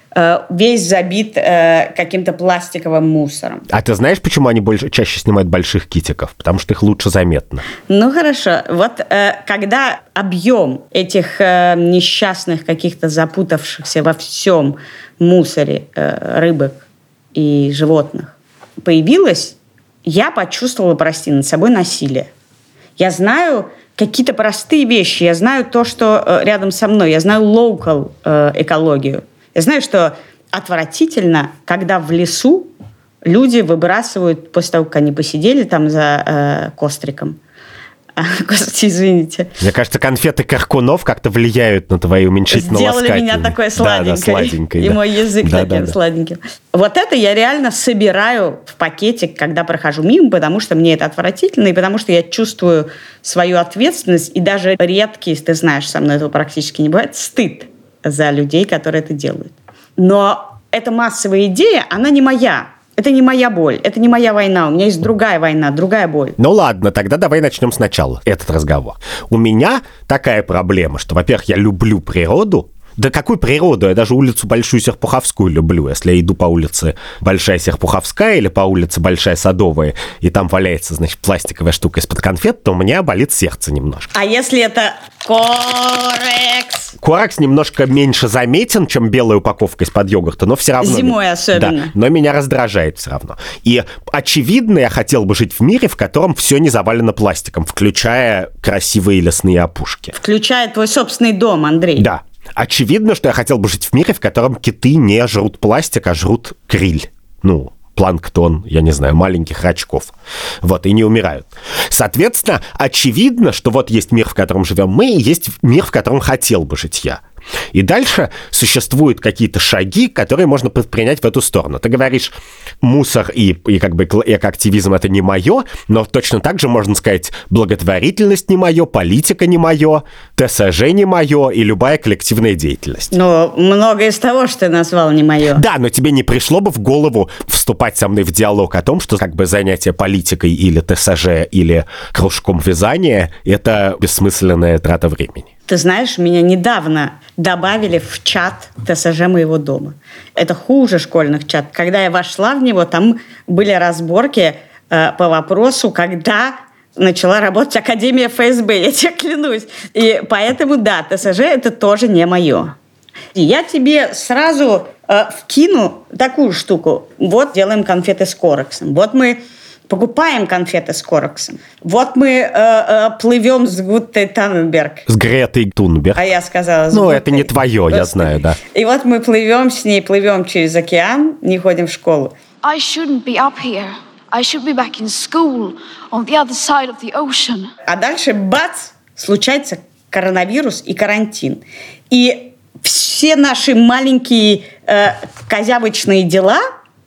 весь 0.51 0.89
забит 0.89 1.37
э, 1.37 1.93
каким-то 1.97 2.33
пластиковым 2.33 3.09
мусором. 3.09 3.63
А 3.71 3.83
ты 3.83 3.95
знаешь, 3.95 4.21
почему 4.21 4.49
они 4.49 4.61
больше, 4.61 4.91
чаще 4.91 5.21
снимают 5.21 5.49
больших 5.49 5.89
китиков? 5.89 6.35
Потому 6.37 6.59
что 6.59 6.75
их 6.75 6.83
лучше 6.83 7.11
заметно. 7.11 7.63
Ну 7.89 8.13
хорошо, 8.13 8.63
вот 8.69 9.01
э, 9.01 9.33
когда 9.47 10.01
объем 10.15 10.83
этих 10.91 11.41
э, 11.41 11.75
несчастных 11.77 12.65
каких-то 12.65 13.09
запутавшихся 13.09 14.03
во 14.03 14.15
всем 14.15 14.77
мусоре 15.19 15.85
э, 15.95 16.41
рыбок 16.41 16.73
и 17.35 17.71
животных 17.75 18.37
появилось, 18.85 19.57
я 20.05 20.31
почувствовала, 20.31 20.95
прости, 20.95 21.31
над 21.31 21.47
собой 21.47 21.71
насилие. 21.71 22.29
Я 22.97 23.11
знаю 23.11 23.71
какие-то 23.97 24.35
простые 24.35 24.85
вещи, 24.85 25.25
я 25.25 25.35
знаю 25.35 25.65
то, 25.65 25.85
что 25.85 26.23
э, 26.25 26.45
рядом 26.45 26.71
со 26.71 26.89
мной, 26.89 27.11
я 27.11 27.21
знаю 27.21 27.43
local 27.43 28.13
э, 28.25 28.53
экологию. 28.55 29.25
Я 29.55 29.63
знаю, 29.63 29.83
что 29.83 30.17
отвратительно, 30.51 31.53
когда 31.65 31.99
в 31.99 32.11
лесу 32.11 32.67
люди 33.23 33.61
выбрасывают, 33.61 34.53
после 34.53 34.73
того, 34.73 34.85
как 34.85 34.97
они 34.97 35.13
посидели 35.13 35.65
там 35.65 35.91
за 35.91 36.23
э, 36.27 36.71
костриком, 36.77 37.39
Господи, 38.47 38.87
извините. 38.87 39.49
Мне 39.61 39.73
кажется, 39.73 39.99
конфеты 39.99 40.45
Каркунов 40.45 41.05
как-то 41.05 41.31
влияют 41.31 41.91
на 41.91 41.99
твои 41.99 42.27
уменьшительно 42.27 42.77
Сделали 42.77 43.21
меня 43.21 43.39
такой 43.39 43.71
сладенькой. 43.71 44.05
Да, 44.05 44.17
да, 44.17 44.17
сладенькой. 44.17 44.85
И 44.85 44.89
да. 44.89 44.95
мой 44.95 45.11
язык 45.11 45.49
да, 45.49 45.59
таким 45.59 45.69
да, 45.69 45.81
да. 45.81 45.87
сладеньким. 45.87 46.39
Вот 46.73 46.97
это 46.97 47.15
я 47.15 47.35
реально 47.35 47.71
собираю 47.71 48.61
в 48.67 48.75
пакетик, 48.75 49.39
когда 49.39 49.65
прохожу 49.65 50.03
мимо, 50.03 50.31
потому 50.31 50.61
что 50.61 50.75
мне 50.75 50.95
это 50.95 51.07
отвратительно, 51.07 51.69
и 51.69 51.73
потому 51.73 51.99
что 51.99 52.13
я 52.13 52.23
чувствую 52.23 52.91
свою 53.23 53.57
ответственность, 53.57 54.33
и 54.35 54.41
даже 54.41 54.77
редкий, 54.79 55.35
ты 55.35 55.55
знаешь, 55.55 55.89
со 55.89 56.01
мной 56.01 56.17
этого 56.17 56.29
практически 56.29 56.83
не 56.83 56.91
бывает, 56.91 57.17
стыд 57.17 57.65
за 58.05 58.31
людей, 58.31 58.65
которые 58.65 59.03
это 59.03 59.13
делают. 59.13 59.53
Но 59.97 60.59
эта 60.71 60.91
массовая 60.91 61.47
идея, 61.47 61.85
она 61.91 62.11
не 62.11 62.21
моя. 62.21 62.69
Это 62.95 63.11
не 63.11 63.23
моя 63.23 63.49
боль, 63.49 63.77
это 63.77 63.99
не 63.99 64.09
моя 64.09 64.35
война, 64.35 64.69
у 64.69 64.71
меня 64.71 64.85
есть 64.85 65.01
другая 65.01 65.41
война, 65.41 65.71
другая 65.71 66.07
боль. 66.07 66.35
Ну 66.37 66.51
ладно, 66.51 66.91
тогда 66.91 67.17
давай 67.17 67.41
начнем 67.41 67.73
сначала 67.73 68.21
этот 68.27 68.51
разговор. 68.51 68.97
У 69.31 69.39
меня 69.39 69.81
такая 70.07 70.43
проблема, 70.43 70.99
что, 70.99 71.15
во-первых, 71.15 71.49
я 71.49 71.57
люблю 71.57 72.01
природу, 72.01 72.71
да 72.97 73.11
какую 73.11 73.39
природу? 73.39 73.89
Я 73.89 73.95
даже 73.95 74.15
улицу 74.15 74.47
Большую 74.47 74.81
Серпуховскую 74.81 75.49
люблю. 75.51 75.89
Если 75.89 76.13
я 76.13 76.21
иду 76.21 76.35
по 76.35 76.45
улице 76.45 76.95
Большая 77.21 77.59
Серпуховская 77.59 78.37
или 78.37 78.49
по 78.49 78.61
улице 78.61 79.01
Большая 79.01 79.37
Садовая, 79.37 79.95
и 80.21 80.31
там 80.31 80.49
валяется, 80.49 80.95
значит, 80.95 81.19
пластиковая 81.19 81.73
штука 81.73 82.01
из-под 82.01 82.21
конфет, 82.21 82.63
то 82.63 82.73
у 82.73 82.75
меня 82.75 83.03
болит 83.03 83.33
сердце 83.33 83.73
немножко. 83.73 84.11
А 84.15 84.25
если 84.25 84.61
это 84.61 84.95
корекс? 85.27 86.82
Корекс 87.03 87.41
немножко 87.41 87.87
меньше 87.87 88.29
заметен, 88.29 88.87
чем 88.87 89.11
белая 89.11 89.39
упаковка 89.39 89.83
из-под 89.83 90.09
йогурта, 90.09 90.47
но 90.47 90.55
все 90.55 90.73
равно... 90.73 90.97
Зимой 90.97 91.33
особенно. 91.33 91.87
Да, 91.87 91.91
но 91.95 92.09
меня 92.09 92.33
раздражает 92.33 92.99
все 92.99 93.11
равно. 93.11 93.37
И 93.65 93.83
очевидно, 94.13 94.79
я 94.79 94.89
хотел 94.89 95.25
бы 95.25 95.35
жить 95.35 95.53
в 95.53 95.61
мире, 95.61 95.89
в 95.89 95.97
котором 95.97 96.37
все 96.37 96.59
не 96.59 96.69
завалено 96.69 97.13
пластиком, 97.13 97.65
включая 97.65 98.51
красивые 98.61 99.21
лесные 99.21 99.61
опушки. 99.63 100.15
Включая 100.17 100.69
твой 100.69 100.87
собственный 100.87 101.33
дом, 101.33 101.65
Андрей. 101.67 102.01
Да, 102.01 102.23
Очевидно, 102.55 103.15
что 103.15 103.29
я 103.29 103.33
хотел 103.33 103.59
бы 103.59 103.69
жить 103.69 103.87
в 103.87 103.93
мире, 103.95 104.13
в 104.13 104.21
котором 104.21 104.57
киты 104.57 104.97
не 104.97 105.27
жрут 105.27 105.59
пластик, 105.59 106.07
а 106.09 106.15
жрут 106.15 106.53
криль. 106.67 107.11
Ну, 107.43 107.73
планктон, 107.95 108.65
я 108.67 108.81
не 108.81 108.93
знаю, 108.93 109.15
маленьких 109.15 109.63
рачков. 109.63 110.13
Вот, 110.61 110.87
и 110.87 110.93
не 110.93 111.05
умирают. 111.05 111.47
Соответственно, 111.91 112.63
очевидно, 112.75 113.53
что 113.53 113.71
вот 113.71 113.91
есть 113.91 114.13
мир, 114.13 114.29
в 114.29 114.35
котором 114.35 114.65
живем 114.65 114.89
мы, 114.89 115.11
и 115.11 115.21
есть 115.21 115.51
мир, 115.63 115.85
в 115.85 115.91
котором 115.91 116.21
хотел 116.21 116.65
бы 116.65 116.77
жить 116.77 117.05
я. 117.05 117.21
И 117.73 117.83
дальше 117.83 118.31
существуют 118.51 119.21
какие-то 119.21 119.61
шаги, 119.61 120.09
которые 120.09 120.47
можно 120.47 120.71
предпринять 120.71 121.21
в 121.21 121.25
эту 121.25 121.41
сторону. 121.41 121.79
Ты 121.79 121.89
говоришь, 121.89 122.33
мусор 122.81 123.31
и, 123.35 123.57
и 123.67 123.79
как 123.79 123.95
бы 123.95 124.05
экоактивизм 124.05 124.95
это 124.95 125.09
не 125.09 125.23
мое, 125.23 125.65
но 125.89 126.05
точно 126.05 126.41
так 126.41 126.59
же 126.59 126.69
можно 126.69 126.95
сказать, 126.95 127.33
благотворительность 127.51 128.51
не 128.51 128.57
мое, 128.57 128.85
политика 128.87 129.47
не 129.47 129.59
мое, 129.59 130.05
ТСЖ 130.37 130.83
не 130.93 131.05
мое 131.05 131.51
и 131.51 131.63
любая 131.63 131.99
коллективная 131.99 132.55
деятельность. 132.55 133.13
Но 133.13 133.53
многое 133.57 134.09
из 134.09 134.19
того, 134.19 134.47
что 134.47 134.61
ты 134.61 134.69
назвал, 134.69 135.11
не 135.13 135.23
мое. 135.23 135.55
Да, 135.55 135.77
но 135.79 135.89
тебе 135.89 136.11
не 136.11 136.23
пришло 136.23 136.61
бы 136.61 136.71
в 136.71 136.79
голову 136.79 137.31
вступать 137.47 137.97
со 137.97 138.09
мной 138.09 138.25
в 138.25 138.33
диалог 138.33 138.75
о 138.75 138.83
том, 138.83 139.01
что 139.01 139.17
как 139.17 139.35
бы 139.35 139.47
занятие 139.47 139.93
политикой 139.93 140.53
или 140.53 140.81
ТСЖ 140.81 141.47
или 141.51 141.85
кружком 142.13 142.59
вязания— 142.59 143.33
это 143.45 143.97
бессмысленная 144.01 144.79
трата 144.79 145.09
времени. 145.09 145.57
Ты 145.67 145.77
знаешь, 145.77 146.19
меня 146.19 146.43
недавно 146.43 147.21
добавили 147.37 147.99
в 147.99 148.23
чат 148.25 148.69
ТСЖ 148.87 149.21
моего 149.23 149.59
дома. 149.59 149.95
Это 150.35 150.55
хуже 150.55 150.99
школьных 150.99 151.47
чат. 151.47 151.67
Когда 151.73 152.03
я 152.03 152.11
вошла 152.11 152.55
в 152.55 152.63
него, 152.63 152.85
там 152.85 153.21
были 153.47 153.71
разборки 153.71 154.57
э, 154.91 155.13
по 155.17 155.29
вопросу, 155.29 155.91
когда 155.91 156.57
начала 156.97 157.41
работать 157.41 157.77
Академия 157.77 158.29
ФСБ, 158.29 158.81
я 158.81 158.93
тебе 158.93 159.13
клянусь. 159.13 159.67
И 159.95 160.23
поэтому, 160.29 160.77
да, 160.77 161.07
ТСЖ 161.09 161.41
это 161.41 161.71
тоже 161.71 162.09
не 162.09 162.27
мое. 162.27 162.77
Я 163.35 163.63
тебе 163.63 164.15
сразу 164.15 164.89
э, 165.09 165.25
вкину 165.39 166.05
такую 166.19 166.53
штуку. 166.53 167.09
Вот 167.19 167.53
делаем 167.55 167.85
конфеты 167.85 168.27
с 168.27 168.35
корексом. 168.35 168.95
Вот 168.95 169.15
мы 169.15 169.43
покупаем 169.93 170.47
конфеты 170.47 170.95
с 170.95 171.03
Короксом. 171.03 171.59
Вот 171.83 172.17
мы 172.17 172.31
э, 172.31 172.51
э, 172.51 173.11
плывем 173.21 173.67
с 173.67 173.79
Гуттой 173.83 174.27
Танненберг. 174.27 175.01
С 175.07 175.17
Гретой 175.17 175.71
Тунберг. 175.71 176.17
А 176.17 176.25
я 176.25 176.41
сказала... 176.41 176.91
Ну, 176.91 177.03
Гуттой. 177.03 177.17
это 177.19 177.31
не 177.31 177.43
твое, 177.43 177.83
Господи. 177.83 177.99
я 177.99 178.05
знаю, 178.07 178.41
да. 178.41 178.57
И 178.73 178.87
вот 178.87 179.05
мы 179.05 179.21
плывем 179.21 179.71
с 179.71 179.85
ней, 179.85 180.01
плывем 180.01 180.47
через 180.47 180.75
океан, 180.77 181.37
не 181.43 181.59
ходим 181.59 181.87
в 181.87 181.93
школу. 181.93 182.33
I 182.63 182.79
shouldn't 182.79 183.23
be 183.25 183.37
up 183.37 183.59
here. 183.63 183.91
I 184.31 184.41
should 184.41 184.65
be 184.65 184.75
back 184.75 184.99
in 184.99 185.09
school 185.09 185.75
on 186.11 186.25
the 186.25 186.39
other 186.39 186.55
side 186.55 186.89
of 186.89 186.97
the 187.03 187.13
ocean. 187.13 187.67
А 187.87 187.95
дальше, 187.97 188.33
бац, 188.33 188.93
случается 189.15 189.81
коронавирус 190.09 190.83
и 190.87 190.95
карантин. 190.95 191.63
И 192.09 192.55
все 192.81 193.37
наши 193.37 193.75
маленькие 193.75 194.63
э, 194.87 195.09
козявочные 195.51 196.23
дела 196.23 196.61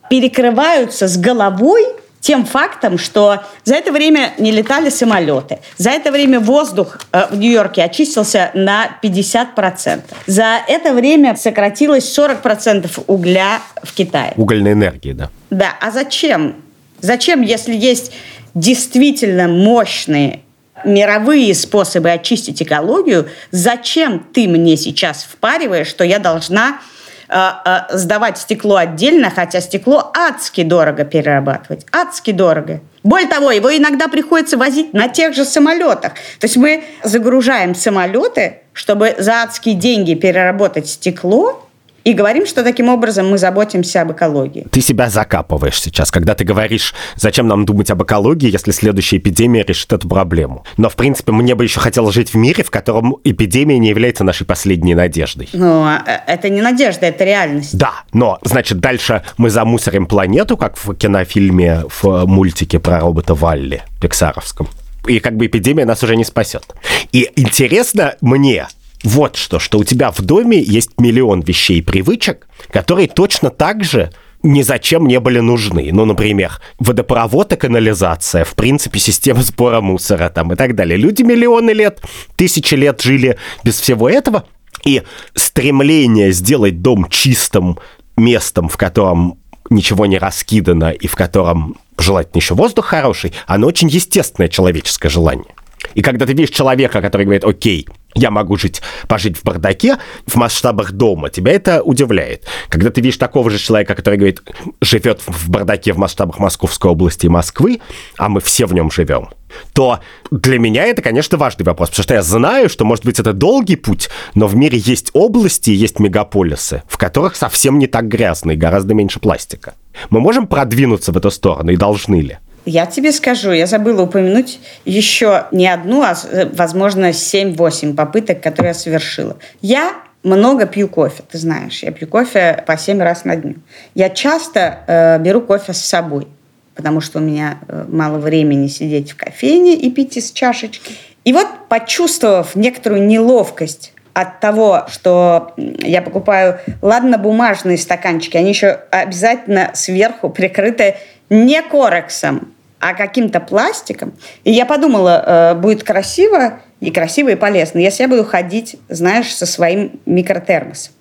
перекрываются 0.08 1.08
с 1.08 1.18
головой 1.18 1.84
тем 2.26 2.44
фактом, 2.44 2.98
что 2.98 3.44
за 3.62 3.76
это 3.76 3.92
время 3.92 4.32
не 4.36 4.50
летали 4.50 4.90
самолеты, 4.90 5.60
за 5.78 5.90
это 5.90 6.10
время 6.10 6.40
воздух 6.40 6.98
э, 7.12 7.26
в 7.30 7.38
Нью-Йорке 7.38 7.84
очистился 7.84 8.50
на 8.52 8.98
50%, 9.00 10.00
за 10.26 10.58
это 10.66 10.92
время 10.92 11.36
сократилось 11.36 12.18
40% 12.18 13.04
угля 13.06 13.60
в 13.80 13.94
Китае. 13.94 14.32
Угольной 14.36 14.72
энергии, 14.72 15.12
да. 15.12 15.30
Да, 15.50 15.76
а 15.80 15.92
зачем? 15.92 16.56
Зачем, 17.00 17.42
если 17.42 17.76
есть 17.76 18.12
действительно 18.54 19.46
мощные 19.46 20.40
мировые 20.84 21.54
способы 21.54 22.10
очистить 22.10 22.60
экологию, 22.60 23.28
зачем 23.52 24.26
ты 24.32 24.48
мне 24.48 24.76
сейчас 24.76 25.22
впариваешь, 25.22 25.86
что 25.86 26.02
я 26.02 26.18
должна 26.18 26.80
сдавать 27.28 28.38
стекло 28.38 28.76
отдельно, 28.76 29.30
хотя 29.30 29.60
стекло 29.60 30.10
адски 30.14 30.62
дорого 30.62 31.04
перерабатывать, 31.04 31.86
адски 31.92 32.32
дорого. 32.32 32.80
Более 33.02 33.28
того, 33.28 33.50
его 33.50 33.74
иногда 33.76 34.08
приходится 34.08 34.56
возить 34.56 34.92
на 34.92 35.08
тех 35.08 35.34
же 35.34 35.44
самолетах. 35.44 36.14
То 36.40 36.44
есть 36.44 36.56
мы 36.56 36.84
загружаем 37.04 37.74
самолеты, 37.74 38.60
чтобы 38.72 39.14
за 39.18 39.42
адские 39.42 39.74
деньги 39.74 40.14
переработать 40.14 40.88
стекло, 40.88 41.65
и 42.06 42.12
говорим, 42.12 42.46
что 42.46 42.62
таким 42.62 42.88
образом 42.88 43.28
мы 43.28 43.36
заботимся 43.36 44.02
об 44.02 44.12
экологии. 44.12 44.64
Ты 44.70 44.80
себя 44.80 45.10
закапываешь 45.10 45.80
сейчас, 45.80 46.12
когда 46.12 46.36
ты 46.36 46.44
говоришь, 46.44 46.94
зачем 47.16 47.48
нам 47.48 47.64
думать 47.64 47.90
об 47.90 48.00
экологии, 48.04 48.48
если 48.48 48.70
следующая 48.70 49.16
эпидемия 49.16 49.64
решит 49.64 49.92
эту 49.92 50.08
проблему. 50.08 50.64
Но, 50.76 50.88
в 50.88 50.94
принципе, 50.94 51.32
мне 51.32 51.56
бы 51.56 51.64
еще 51.64 51.80
хотелось 51.80 52.14
жить 52.14 52.32
в 52.32 52.36
мире, 52.36 52.62
в 52.62 52.70
котором 52.70 53.16
эпидемия 53.24 53.80
не 53.80 53.88
является 53.88 54.22
нашей 54.22 54.46
последней 54.46 54.94
надеждой. 54.94 55.48
Ну, 55.52 55.82
а, 55.82 56.00
э, 56.06 56.32
это 56.32 56.48
не 56.48 56.62
надежда, 56.62 57.06
это 57.06 57.24
реальность. 57.24 57.76
Да, 57.76 58.04
но, 58.12 58.38
значит, 58.44 58.78
дальше 58.78 59.24
мы 59.36 59.50
замусорим 59.50 60.06
планету, 60.06 60.56
как 60.56 60.76
в 60.76 60.94
кинофильме, 60.94 61.86
в 62.00 62.24
мультике 62.26 62.78
про 62.78 63.00
робота 63.00 63.34
Валли, 63.34 63.82
пиксаровском 64.00 64.68
и 65.08 65.20
как 65.20 65.36
бы 65.36 65.46
эпидемия 65.46 65.84
нас 65.84 66.02
уже 66.02 66.16
не 66.16 66.24
спасет. 66.24 66.74
И 67.12 67.30
интересно 67.36 68.16
мне, 68.20 68.66
вот 69.06 69.36
что, 69.36 69.60
что 69.60 69.78
у 69.78 69.84
тебя 69.84 70.10
в 70.10 70.20
доме 70.20 70.60
есть 70.60 70.98
миллион 70.98 71.40
вещей 71.40 71.78
и 71.78 71.82
привычек, 71.82 72.48
которые 72.72 73.06
точно 73.06 73.50
так 73.50 73.84
же 73.84 74.10
ни 74.42 74.62
зачем 74.62 75.06
не 75.06 75.20
были 75.20 75.38
нужны. 75.38 75.90
Ну, 75.92 76.04
например, 76.04 76.60
водопровод 76.80 77.52
и 77.52 77.56
канализация, 77.56 78.42
в 78.44 78.56
принципе, 78.56 78.98
система 78.98 79.42
сбора 79.42 79.80
мусора 79.80 80.28
там 80.28 80.52
и 80.52 80.56
так 80.56 80.74
далее. 80.74 80.96
Люди 80.96 81.22
миллионы 81.22 81.70
лет, 81.70 82.02
тысячи 82.34 82.74
лет 82.74 83.00
жили 83.00 83.38
без 83.62 83.78
всего 83.78 84.10
этого, 84.10 84.44
и 84.84 85.02
стремление 85.34 86.32
сделать 86.32 86.82
дом 86.82 87.08
чистым 87.08 87.78
местом, 88.16 88.68
в 88.68 88.76
котором 88.76 89.38
ничего 89.70 90.06
не 90.06 90.18
раскидано 90.18 90.90
и 90.90 91.06
в 91.06 91.14
котором 91.14 91.76
желательно 91.96 92.40
еще 92.40 92.54
воздух 92.54 92.86
хороший, 92.86 93.34
оно 93.46 93.68
очень 93.68 93.88
естественное 93.88 94.48
человеческое 94.48 95.10
желание. 95.10 95.54
И 95.94 96.02
когда 96.02 96.26
ты 96.26 96.32
видишь 96.32 96.50
человека, 96.50 97.00
который 97.00 97.22
говорит, 97.22 97.44
окей, 97.44 97.86
я 98.16 98.30
могу 98.30 98.56
жить, 98.56 98.82
пожить 99.08 99.36
в 99.36 99.44
бардаке 99.44 99.98
в 100.26 100.36
масштабах 100.36 100.92
дома, 100.92 101.30
тебя 101.30 101.52
это 101.52 101.82
удивляет. 101.82 102.46
Когда 102.68 102.90
ты 102.90 103.00
видишь 103.00 103.18
такого 103.18 103.50
же 103.50 103.58
человека, 103.58 103.94
который 103.94 104.16
говорит, 104.16 104.42
живет 104.80 105.20
в 105.26 105.48
бардаке 105.50 105.92
в 105.92 105.98
масштабах 105.98 106.38
Московской 106.38 106.90
области 106.90 107.26
и 107.26 107.28
Москвы, 107.28 107.80
а 108.16 108.28
мы 108.28 108.40
все 108.40 108.66
в 108.66 108.74
нем 108.74 108.90
живем, 108.90 109.28
то 109.72 110.00
для 110.30 110.58
меня 110.58 110.84
это, 110.84 111.02
конечно, 111.02 111.38
важный 111.38 111.64
вопрос, 111.64 111.90
потому 111.90 112.02
что 112.02 112.14
я 112.14 112.22
знаю, 112.22 112.68
что, 112.68 112.84
может 112.84 113.04
быть, 113.04 113.20
это 113.20 113.32
долгий 113.32 113.76
путь, 113.76 114.08
но 114.34 114.46
в 114.46 114.56
мире 114.56 114.78
есть 114.78 115.10
области, 115.12 115.70
есть 115.70 115.98
мегаполисы, 115.98 116.82
в 116.88 116.96
которых 116.96 117.36
совсем 117.36 117.78
не 117.78 117.86
так 117.86 118.08
грязно 118.08 118.52
и 118.52 118.56
гораздо 118.56 118.94
меньше 118.94 119.20
пластика. 119.20 119.74
Мы 120.10 120.20
можем 120.20 120.46
продвинуться 120.46 121.12
в 121.12 121.16
эту 121.16 121.30
сторону 121.30 121.70
и 121.70 121.76
должны 121.76 122.20
ли? 122.20 122.38
Я 122.66 122.86
тебе 122.86 123.12
скажу, 123.12 123.52
я 123.52 123.66
забыла 123.66 124.02
упомянуть 124.02 124.58
еще 124.84 125.44
не 125.52 125.68
одну, 125.68 126.02
а, 126.02 126.16
возможно, 126.52 127.12
7-8 127.12 127.94
попыток, 127.94 128.42
которые 128.42 128.70
я 128.70 128.74
совершила. 128.74 129.36
Я 129.62 129.94
много 130.24 130.66
пью 130.66 130.88
кофе, 130.88 131.22
ты 131.30 131.38
знаешь. 131.38 131.84
Я 131.84 131.92
пью 131.92 132.08
кофе 132.08 132.64
по 132.66 132.76
7 132.76 133.00
раз 133.00 133.24
на 133.24 133.36
дню. 133.36 133.54
Я 133.94 134.10
часто 134.10 134.80
э, 134.88 135.18
беру 135.20 135.40
кофе 135.42 135.72
с 135.72 135.78
собой, 135.78 136.26
потому 136.74 137.00
что 137.00 137.20
у 137.20 137.22
меня 137.22 137.58
э, 137.68 137.84
мало 137.88 138.18
времени 138.18 138.66
сидеть 138.66 139.12
в 139.12 139.16
кофейне 139.16 139.74
и 139.76 139.88
пить 139.88 140.16
из 140.16 140.32
чашечки. 140.32 140.92
И 141.22 141.32
вот, 141.32 141.46
почувствовав 141.68 142.56
некоторую 142.56 143.06
неловкость 143.06 143.92
от 144.12 144.40
того, 144.40 144.86
что 144.88 145.52
я 145.56 146.02
покупаю, 146.02 146.58
ладно, 146.82 147.16
бумажные 147.16 147.78
стаканчики, 147.78 148.36
они 148.36 148.48
еще 148.48 148.80
обязательно 148.90 149.70
сверху 149.74 150.30
прикрыты 150.30 150.96
не 151.30 151.62
корексом, 151.62 152.52
а 152.80 152.94
каким-то 152.94 153.40
пластиком. 153.40 154.12
И 154.44 154.52
я 154.52 154.66
подумала, 154.66 155.22
э, 155.26 155.54
будет 155.54 155.82
красиво 155.82 156.60
и 156.80 156.90
красиво 156.90 157.30
и 157.30 157.34
полезно, 157.34 157.78
если 157.78 158.02
я 158.02 158.08
буду 158.08 158.24
ходить, 158.24 158.76
знаешь, 158.88 159.34
со 159.34 159.46
своим 159.46 160.00
микротермосом. 160.06 160.92